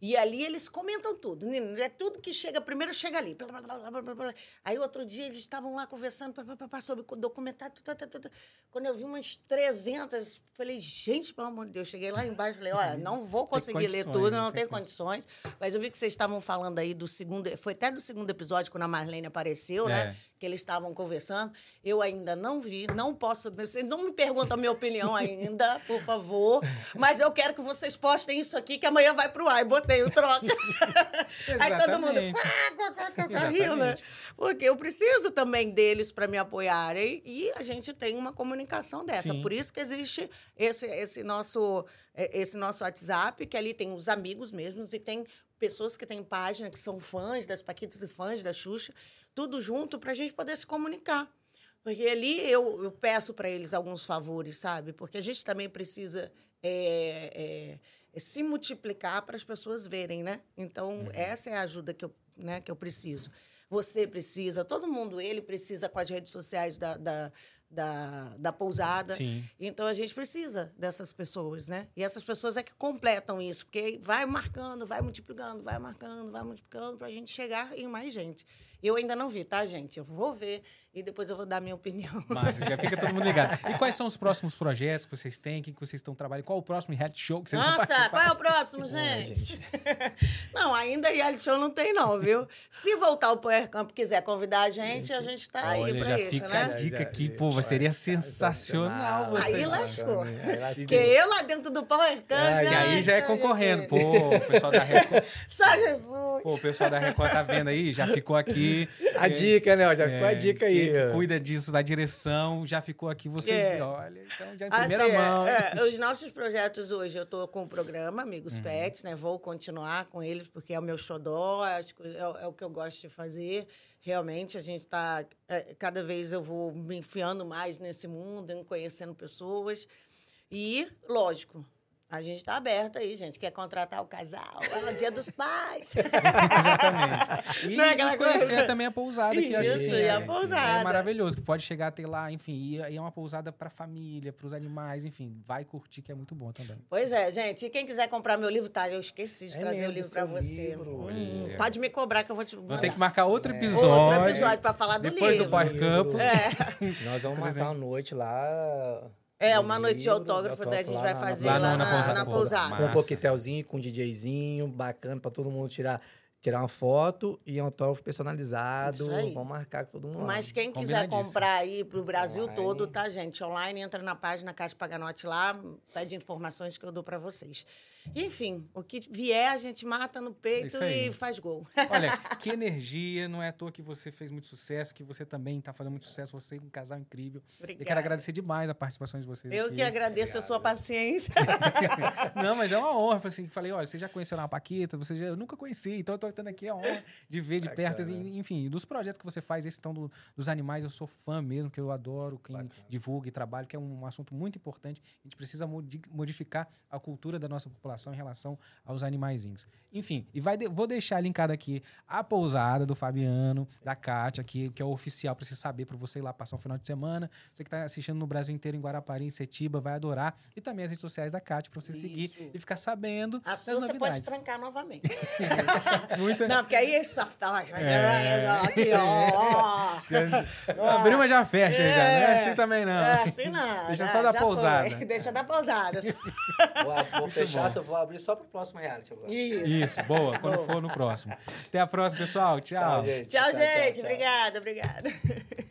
E 0.00 0.16
ali 0.16 0.44
eles 0.44 0.68
comentam 0.68 1.16
tudo, 1.16 1.46
é 1.52 1.88
tudo 1.88 2.20
que 2.20 2.32
chega, 2.32 2.60
primeiro 2.60 2.92
chega 2.94 3.18
ali. 3.18 3.36
Aí 4.64 4.78
outro 4.78 5.04
dia 5.04 5.26
eles 5.26 5.38
estavam 5.38 5.74
lá 5.74 5.86
conversando 5.86 6.34
sobre 6.82 7.04
o 7.08 7.16
documentário. 7.16 7.74
tá, 7.82 7.94
tá, 7.94 8.06
tá, 8.06 8.20
tá. 8.20 8.30
Quando 8.70 8.86
eu 8.86 8.94
vi 8.94 9.04
umas 9.04 9.36
300, 9.36 10.40
falei, 10.52 10.78
gente, 10.78 11.32
pelo 11.34 11.48
amor 11.48 11.66
de 11.66 11.72
Deus, 11.72 11.88
cheguei 11.88 12.10
lá 12.10 12.24
embaixo, 12.26 12.58
falei, 12.58 12.72
olha, 12.72 12.96
não 12.96 13.24
vou 13.24 13.46
conseguir 13.46 13.86
ler 13.88 14.04
tudo, 14.04 14.30
não 14.30 14.48
não 14.48 14.52
tenho 14.52 14.68
condições. 14.68 15.26
Mas 15.60 15.74
eu 15.74 15.80
vi 15.80 15.90
que 15.90 15.98
vocês 15.98 16.12
estavam 16.12 16.40
falando 16.40 16.78
aí 16.78 16.94
do 16.94 17.06
segundo, 17.08 17.56
foi 17.58 17.72
até 17.72 17.90
do 17.90 18.00
segundo 18.00 18.30
episódio, 18.30 18.70
quando 18.72 18.84
a 18.84 18.88
Marlene 18.88 19.26
apareceu, 19.26 19.88
É. 19.88 19.92
né? 20.06 20.16
Que 20.38 20.46
eles 20.46 20.60
estavam 20.60 20.94
conversando. 20.94 21.52
Eu 21.84 22.00
ainda 22.00 22.36
não 22.36 22.60
vi, 22.60 22.86
não 22.94 23.14
posso. 23.14 23.50
Vocês 23.50 23.84
não 23.84 24.04
me 24.04 24.12
perguntam 24.12 24.54
a 24.54 24.56
minha 24.56 24.70
opinião 24.70 25.14
ainda, 25.14 25.80
por 25.86 26.00
favor. 26.02 26.62
Mas 26.94 27.20
eu 27.20 27.30
quero 27.32 27.54
que 27.54 27.60
vocês 27.60 27.96
postem 27.96 28.38
isso 28.38 28.56
aqui, 28.56 28.78
que 28.78 28.86
amanhã 28.86 29.12
vai 29.12 29.28
pro 29.28 29.48
ar. 29.48 29.62
E 29.62 29.64
botei 29.64 30.02
o 30.02 30.10
troca. 30.10 30.46
Aí 31.58 31.76
todo 31.78 32.00
mundo. 32.00 32.18
Quá, 32.78 32.92
quá, 32.92 33.10
quá, 33.10 33.28
quá, 33.28 33.48
riu, 33.48 33.76
né? 33.76 33.96
Porque 34.36 34.64
eu 34.64 34.76
preciso 34.76 35.30
também 35.30 35.70
deles 35.70 36.12
para 36.12 36.26
me 36.26 36.38
apoiarem. 36.38 37.22
E 37.24 37.50
a 37.56 37.62
gente 37.62 37.92
tem 37.92 38.16
uma 38.16 38.32
comunicação 38.32 39.04
dessa. 39.04 39.32
Sim. 39.32 39.42
Por 39.42 39.52
isso 39.52 39.72
que 39.72 39.80
existe 39.80 40.30
esse, 40.56 40.86
esse, 40.86 41.22
nosso, 41.22 41.84
eh, 42.14 42.40
esse 42.40 42.56
nosso 42.56 42.84
WhatsApp, 42.84 43.46
que 43.46 43.56
ali 43.56 43.74
tem 43.74 43.92
os 43.92 44.08
amigos 44.08 44.50
mesmos 44.50 44.92
e 44.92 44.98
tem 44.98 45.26
pessoas 45.58 45.96
que 45.96 46.06
têm 46.06 46.22
página, 46.22 46.70
que 46.70 46.78
são 46.78 46.98
fãs 47.00 47.46
das 47.46 47.60
Paquitas 47.60 48.00
e 48.00 48.08
fãs 48.08 48.42
da 48.42 48.52
Xuxa, 48.52 48.94
tudo 49.34 49.60
junto 49.60 49.98
para 49.98 50.12
a 50.12 50.14
gente 50.14 50.32
poder 50.32 50.56
se 50.56 50.66
comunicar. 50.66 51.30
Porque 51.82 52.06
ali 52.06 52.40
eu, 52.50 52.82
eu 52.84 52.92
peço 52.92 53.32
para 53.32 53.48
eles 53.48 53.72
alguns 53.72 54.04
favores, 54.04 54.58
sabe? 54.58 54.92
Porque 54.92 55.18
a 55.18 55.20
gente 55.20 55.44
também 55.44 55.68
precisa 55.68 56.30
é, 56.62 57.78
é, 58.14 58.20
se 58.20 58.42
multiplicar 58.42 59.22
para 59.22 59.36
as 59.36 59.44
pessoas 59.44 59.86
verem, 59.86 60.22
né? 60.22 60.40
Então, 60.56 61.08
essa 61.12 61.50
é 61.50 61.54
a 61.54 61.62
ajuda 61.62 61.94
que 61.94 62.04
eu, 62.04 62.14
né, 62.36 62.60
que 62.60 62.70
eu 62.70 62.76
preciso. 62.76 63.30
Você 63.70 64.06
precisa, 64.06 64.64
todo 64.64 64.88
mundo, 64.88 65.20
ele 65.20 65.42
precisa 65.42 65.88
com 65.88 65.98
as 65.98 66.08
redes 66.08 66.32
sociais 66.32 66.78
da, 66.78 66.96
da, 66.96 67.32
da, 67.70 68.34
da 68.38 68.52
pousada. 68.52 69.14
Sim. 69.14 69.44
Então 69.58 69.86
a 69.86 69.92
gente 69.92 70.14
precisa 70.14 70.72
dessas 70.76 71.12
pessoas, 71.12 71.68
né? 71.68 71.88
E 71.96 72.02
essas 72.02 72.24
pessoas 72.24 72.56
é 72.56 72.62
que 72.62 72.74
completam 72.74 73.40
isso, 73.40 73.66
porque 73.66 73.98
vai 74.02 74.24
marcando, 74.24 74.86
vai 74.86 75.00
multiplicando, 75.00 75.62
vai 75.62 75.78
marcando, 75.78 76.30
vai 76.30 76.42
multiplicando 76.42 76.96
para 76.96 77.08
a 77.08 77.10
gente 77.10 77.30
chegar 77.30 77.76
em 77.76 77.86
mais 77.86 78.12
gente. 78.12 78.46
Eu 78.82 78.96
ainda 78.96 79.16
não 79.16 79.28
vi, 79.28 79.44
tá, 79.44 79.66
gente? 79.66 79.98
Eu 79.98 80.04
vou 80.04 80.34
ver 80.34 80.62
e 80.98 81.02
depois 81.02 81.30
eu 81.30 81.36
vou 81.36 81.46
dar 81.46 81.60
minha 81.60 81.74
opinião. 81.74 82.24
Massa, 82.28 82.64
já 82.66 82.76
fica 82.76 82.96
todo 82.96 83.12
mundo 83.14 83.24
ligado. 83.24 83.58
E 83.70 83.74
quais 83.78 83.94
são 83.94 84.06
os 84.06 84.16
próximos 84.16 84.56
projetos 84.56 85.06
que 85.06 85.16
vocês 85.16 85.38
têm? 85.38 85.60
O 85.60 85.62
que 85.62 85.72
vocês 85.78 85.94
estão 85.94 86.14
trabalhando? 86.14 86.44
Qual 86.44 86.58
o 86.58 86.62
próximo 86.62 86.94
reality 86.96 87.20
show 87.22 87.42
que 87.42 87.50
vocês 87.50 87.60
vão 87.62 87.70
Nossa, 87.72 87.86
participar? 87.86 88.10
qual 88.10 88.22
é 88.22 88.30
o 88.32 88.36
próximo, 88.36 88.82
bom, 88.82 88.88
gente? 88.88 89.60
não, 90.54 90.74
ainda 90.74 91.08
reality 91.08 91.42
show 91.42 91.58
não 91.58 91.70
tem, 91.70 91.92
não, 91.92 92.18
viu? 92.18 92.46
Se 92.70 92.94
voltar 92.96 93.32
o 93.32 93.36
Power 93.38 93.68
Camp 93.68 93.90
e 93.90 93.92
quiser 93.92 94.22
convidar 94.22 94.62
a 94.62 94.70
gente, 94.70 95.12
a 95.12 95.20
gente 95.22 95.48
tá 95.48 95.70
aí 95.70 95.82
Olha, 95.82 95.94
pra 96.04 96.04
já 96.10 96.18
isso, 96.18 96.30
fica 96.30 96.48
né? 96.48 96.64
a 96.64 96.68
dica 96.74 97.02
aqui, 97.02 97.28
pô, 97.28 97.62
seria 97.62 97.92
sensacional 97.92 99.30
você. 99.30 99.54
Aí 99.56 99.66
lascou. 99.66 100.24
Porque 100.76 100.94
eu 100.94 101.28
lá 101.28 101.42
dentro 101.42 101.70
do 101.70 101.84
Power 101.84 102.22
Camp. 102.22 102.38
Ah, 102.40 102.64
E 102.64 102.66
aí 102.66 103.02
já 103.02 103.14
é 103.14 103.22
concorrendo. 103.22 103.82
gente. 103.82 103.88
Pô, 103.90 104.36
o 104.36 104.40
pessoal 104.40 104.72
da 104.72 104.82
Record, 104.82 105.24
Só 105.48 105.76
Jesus. 105.76 106.42
pô, 106.42 106.54
o 106.54 106.58
pessoal 106.58 106.90
da 106.90 106.98
Record 106.98 107.30
tá 107.32 107.42
vendo 107.42 107.68
aí, 107.68 107.92
já 107.92 108.06
ficou 108.06 108.36
aqui. 108.36 108.88
A 109.16 109.26
É, 109.26 109.28
dica, 109.30 109.76
né? 109.76 109.84
Já 109.94 110.08
ficou 110.08 110.26
a 110.26 110.32
é, 110.32 110.34
dica 110.34 110.66
aí. 110.66 110.87
Que 110.90 111.12
cuida 111.12 111.38
disso 111.40 111.70
da 111.72 111.82
direção, 111.82 112.66
já 112.66 112.80
ficou 112.82 113.08
aqui, 113.08 113.28
vocês, 113.28 113.62
É. 113.62 113.82
olha, 113.82 114.22
então 114.24 114.58
já 114.58 114.66
em 114.66 114.70
Assim, 114.72 114.88
primeira 114.88 115.08
mão. 115.18 115.46
é, 115.46 115.72
é, 115.76 115.82
os 115.84 115.98
nossos 115.98 116.30
projetos 116.30 116.90
hoje, 116.90 117.16
eu 117.18 117.24
estou 117.24 117.46
com 117.48 117.62
o 117.64 117.68
programa 117.68 118.22
Amigos 118.22 118.58
Pets, 118.58 119.02
né? 119.02 119.14
Vou 119.14 119.38
continuar 119.38 120.06
com 120.06 120.22
eles, 120.22 120.48
porque 120.48 120.72
é 120.74 120.78
o 120.78 120.82
meu 120.82 120.98
xodó, 120.98 121.66
é, 121.66 121.80
coisas- 121.94 122.16
é 122.16 122.26
o- 122.28 122.36
é 122.38 122.46
o 122.46 122.52
que 122.52 122.62
eu 122.64 122.70
gosto 122.70 123.00
de 123.00 123.08
fazer. 123.08 123.66
Realmente, 124.00 124.56
a 124.56 124.60
gente 124.60 124.82
está... 124.82 125.24
cada 125.78 126.02
vez 126.04 126.32
eu 126.32 126.42
vou 126.42 126.72
me 126.72 126.96
enfiando 126.96 127.44
mais 127.44 127.78
nesse 127.78 128.06
mundo, 128.06 128.64
conhecendo 128.66 129.14
pessoas. 129.14 129.86
E, 130.50 130.88
lógico, 131.08 131.64
A 132.10 132.22
gente 132.22 132.38
está 132.38 132.56
aberto 132.56 132.96
aí, 132.96 133.14
gente. 133.16 133.38
Quer 133.38 133.50
contratar 133.50 134.00
o 134.02 134.06
casal? 134.06 134.60
É 134.62 134.90
o 134.90 134.94
dia 134.94 135.10
dos 135.10 135.28
pais. 135.28 135.92
Exatamente. 136.58 137.66
E, 137.66 137.76
Não 137.76 137.84
é 137.84 137.90
aquela 137.90 138.14
e 138.14 138.16
conhecer 138.16 138.46
coisa? 138.48 138.64
também 138.64 138.86
a 138.86 138.90
pousada, 138.90 139.34
que 139.34 139.52
eu 139.52 139.60
acho 139.60 139.70
Isso, 139.72 139.90
e 139.94 140.08
a 140.08 140.14
é, 140.14 140.20
pousada. 140.20 140.80
é 140.80 140.84
maravilhoso, 140.84 141.36
que 141.36 141.42
pode 141.42 141.62
chegar 141.64 141.88
até 141.88 142.06
lá, 142.06 142.32
enfim, 142.32 142.52
e 142.54 142.76
e 142.78 142.96
é 142.96 143.00
uma 143.00 143.12
pousada 143.12 143.52
para 143.52 143.68
família, 143.68 144.32
para 144.32 144.46
os 144.46 144.54
animais, 144.54 145.04
enfim, 145.04 145.42
vai 145.46 145.64
curtir 145.66 146.00
que 146.00 146.10
é 146.10 146.14
muito 146.14 146.34
bom 146.34 146.50
também. 146.50 146.78
Pois 146.88 147.12
é, 147.12 147.30
gente. 147.30 147.66
E 147.66 147.70
quem 147.70 147.84
quiser 147.84 148.08
comprar 148.08 148.38
meu 148.38 148.48
livro, 148.48 148.70
tá? 148.70 148.88
Eu 148.88 149.00
esqueci 149.00 149.48
de 149.48 149.56
É 149.56 149.58
trazer 149.60 149.86
o 149.86 149.90
livro 149.90 150.10
para 150.10 150.24
você. 150.24 150.68
livro. 150.70 151.08
Hum, 151.10 151.48
pode 151.58 151.78
me 151.78 151.90
cobrar 151.90 152.24
que 152.24 152.32
eu 152.32 152.36
vou 152.36 152.44
te. 152.44 152.56
Vou 152.56 152.78
ter 152.78 152.90
que 152.90 152.98
marcar 152.98 153.26
outro 153.26 153.52
É. 153.52 153.56
episódio. 153.56 153.88
Outro 153.90 154.28
episódio 154.30 154.58
para 154.60 154.72
falar 154.72 154.96
do 154.96 155.10
Depois 155.10 155.36
do 155.36 155.42
livro. 155.44 155.50
Power 155.50 155.78
Camp. 155.78 156.14
É. 156.18 157.04
Nós 157.04 157.22
vamos 157.22 157.38
marcar 157.38 157.64
uma 157.64 157.74
noite 157.74 158.14
lá. 158.14 159.10
É, 159.40 159.58
uma 159.58 159.78
noite 159.78 160.02
de 160.02 160.08
autógrafo, 160.08 160.64
daí 160.66 160.80
a 160.80 160.82
gente 160.82 160.96
vai 161.00 161.14
fazer 161.14 161.46
Lá 161.46 161.58
lá, 161.58 161.76
na- 161.76 161.76
na, 161.76 161.84
na 161.84 161.90
pousada. 161.92 162.18
na 162.18 162.24
pousada. 162.24 162.76
Com 162.76 162.84
um 162.84 162.92
coquetelzinho, 162.92 163.64
com 163.64 163.76
um 163.76 163.80
DJzinho, 163.80 164.66
bacana 164.66 165.20
pra 165.20 165.30
todo 165.30 165.48
mundo 165.48 165.68
tirar, 165.68 166.00
tirar 166.40 166.60
uma 166.60 166.66
foto 166.68 167.38
e 167.46 167.60
um 167.62 167.66
autógrafo 167.66 168.02
personalizado. 168.02 168.96
Isso 168.96 169.10
aí. 169.12 169.32
Vamos 169.32 169.48
marcar 169.48 169.84
com 169.84 169.92
todo 169.92 170.08
mundo. 170.08 170.26
Mas 170.26 170.50
quem 170.50 170.72
quiser 170.72 171.08
comprar 171.08 171.54
aí 171.54 171.84
pro 171.84 172.02
Brasil 172.02 172.44
Online. 172.44 172.56
todo, 172.62 172.86
tá, 172.88 173.08
gente? 173.08 173.42
Online, 173.44 173.80
entra 173.80 174.02
na 174.02 174.16
página 174.16 174.52
Caixa 174.52 174.74
Paganote 174.74 175.24
lá, 175.26 175.56
pede 175.94 176.16
informações 176.16 176.76
que 176.76 176.84
eu 176.84 176.90
dou 176.90 177.04
para 177.04 177.18
vocês. 177.18 177.64
Enfim, 178.14 178.66
o 178.74 178.82
que 178.82 179.00
vier, 179.10 179.50
a 179.52 179.58
gente 179.58 179.84
mata 179.84 180.20
no 180.20 180.32
peito 180.32 180.66
isso 180.68 180.82
aí. 180.82 181.08
e 181.08 181.12
faz 181.12 181.38
gol. 181.38 181.66
Olha, 181.90 182.16
que 182.38 182.50
energia, 182.50 183.28
não 183.28 183.42
é 183.42 183.48
à 183.48 183.52
toa 183.52 183.70
que 183.70 183.82
você 183.82 184.10
fez 184.10 184.30
muito 184.30 184.46
sucesso, 184.46 184.94
que 184.94 185.04
você 185.04 185.24
também 185.26 185.58
está 185.58 185.72
fazendo 185.72 185.92
muito 185.92 186.04
sucesso, 186.06 186.32
você 186.32 186.56
é 186.56 186.60
um 186.60 186.70
casal 186.70 186.98
incrível. 186.98 187.42
Obrigada. 187.58 187.82
Eu 187.82 187.86
quero 187.86 188.00
agradecer 188.00 188.32
demais 188.32 188.68
a 188.70 188.74
participação 188.74 189.20
de 189.20 189.26
vocês 189.26 189.52
Eu 189.52 189.66
aqui. 189.66 189.76
que 189.76 189.82
agradeço 189.82 190.38
a 190.38 190.42
sua 190.42 190.58
paciência. 190.60 191.34
Não, 192.34 192.54
mas 192.56 192.72
é 192.72 192.78
uma 192.78 192.96
honra. 192.96 193.18
Falei, 193.20 193.28
assim, 193.28 193.48
falei 193.48 193.72
olha, 193.72 193.86
você 193.86 193.98
já 193.98 194.08
conheceu 194.08 194.38
a 194.40 194.48
Paquita, 194.48 194.96
você 194.96 195.14
já, 195.16 195.26
eu 195.26 195.36
nunca 195.36 195.56
conheci, 195.56 195.92
então 195.98 196.14
eu 196.14 196.18
tô 196.18 196.30
tendo 196.32 196.48
aqui 196.48 196.68
a 196.68 196.74
honra 196.74 197.04
de 197.28 197.40
ver 197.40 197.60
de 197.60 197.68
perto, 197.68 198.02
Bacana. 198.04 198.28
enfim, 198.30 198.68
dos 198.68 198.84
projetos 198.84 199.18
que 199.18 199.24
você 199.24 199.40
faz, 199.40 199.66
esse 199.66 199.78
então 199.78 199.92
do- 199.92 200.10
dos 200.36 200.48
animais, 200.48 200.84
eu 200.84 200.90
sou 200.90 201.06
fã 201.06 201.42
mesmo, 201.42 201.70
que 201.70 201.80
eu 201.80 201.90
adoro 201.90 202.38
quem 202.38 202.56
Bacana. 202.56 202.70
divulga 202.88 203.28
e 203.28 203.30
trabalha, 203.32 203.66
que 203.66 203.76
é 203.76 203.78
um 203.78 204.06
assunto 204.06 204.34
muito 204.34 204.56
importante. 204.56 205.02
A 205.24 205.28
gente 205.28 205.36
precisa 205.36 205.66
modi- 205.66 206.00
modificar 206.10 206.68
a 206.90 206.98
cultura 206.98 207.38
da 207.38 207.48
nossa 207.48 207.68
população 207.68 207.87
em 208.12 208.16
relação 208.16 208.58
aos 208.84 209.02
animaizinhos. 209.02 209.66
Enfim, 209.90 210.26
e 210.34 210.40
vai 210.40 210.54
de- 210.54 210.68
vou 210.68 210.86
deixar 210.86 211.18
linkado 211.18 211.50
aqui 211.50 211.82
a 212.06 212.22
pousada 212.22 212.84
do 212.84 212.94
Fabiano, 212.94 213.66
da 213.82 213.96
Kátia, 213.96 214.44
que, 214.44 214.68
que 214.70 214.82
é 214.82 214.84
o 214.84 214.90
oficial 214.90 215.34
para 215.34 215.46
você 215.46 215.56
saber, 215.56 215.86
para 215.86 215.96
você 215.96 216.18
ir 216.18 216.22
lá 216.22 216.30
passar 216.30 216.56
um 216.56 216.58
final 216.58 216.76
de 216.76 216.86
semana. 216.86 217.30
Você 217.54 217.64
que 217.64 217.68
está 217.68 217.84
assistindo 217.84 218.18
no 218.18 218.26
Brasil 218.26 218.54
inteiro, 218.54 218.76
em 218.76 218.80
Guarapari, 218.80 219.24
em 219.24 219.30
Setiba, 219.30 219.80
vai 219.80 219.94
adorar. 219.94 220.36
E 220.54 220.60
também 220.60 220.84
as 220.84 220.90
redes 220.90 221.00
sociais 221.00 221.32
da 221.32 221.40
Kátia, 221.40 221.70
para 221.70 221.80
você 221.80 221.94
seguir 221.94 222.26
Isso. 222.38 222.50
e 222.52 222.58
ficar 222.58 222.76
sabendo 222.76 223.40
A 223.46 223.50
das 223.50 223.60
sua 223.60 223.80
você 223.80 223.94
pode 223.94 224.20
trancar 224.20 224.60
novamente. 224.60 225.08
Muita... 226.18 226.46
Não, 226.46 226.58
porque 226.62 226.76
aí 226.76 226.94
essa. 226.94 227.26
É. 227.78 228.46
Aqui, 228.46 228.90
ó. 228.92 230.02
ó. 230.78 230.88
Abriu, 230.98 231.16
mas 231.18 231.30
já 231.30 231.44
fecha, 231.46 231.82
já. 231.82 231.94
Não 231.94 231.94
é 231.94 232.20
É. 232.22 232.34
assim 232.34 232.54
também, 232.54 232.84
não. 232.84 232.92
É, 232.92 233.22
assim 233.22 233.48
não. 233.48 233.86
Deixa 233.86 234.06
já- 234.06 234.12
só 234.12 234.22
da 234.22 234.34
pousada. 234.34 234.90
foi. 234.90 235.04
Deixa 235.06 235.32
da 235.32 235.44
pousada. 235.44 236.00
Vou, 236.84 237.20
vou 237.20 237.28
só 237.78 237.82
vou 237.82 237.96
abrir 237.96 238.18
só 238.18 238.34
pro 238.34 238.46
próximo 238.46 238.80
reality 238.80 239.12
agora. 239.12 239.32
Isso. 239.32 239.66
Isso, 239.66 240.02
boa. 240.04 240.38
Quando 240.38 240.56
Boa. 240.56 240.66
for 240.66 240.82
no 240.82 240.88
próximo. 240.88 241.36
Até 241.66 241.80
a 241.80 241.86
próxima, 241.86 242.20
pessoal. 242.20 242.60
Tchau. 242.60 243.04
gente. 243.04 243.28
Tchau, 243.28 243.52
gente. 243.52 243.94
tchau. 243.94 244.04
Obrigada, 244.04 244.58
obrigada. 244.58 245.12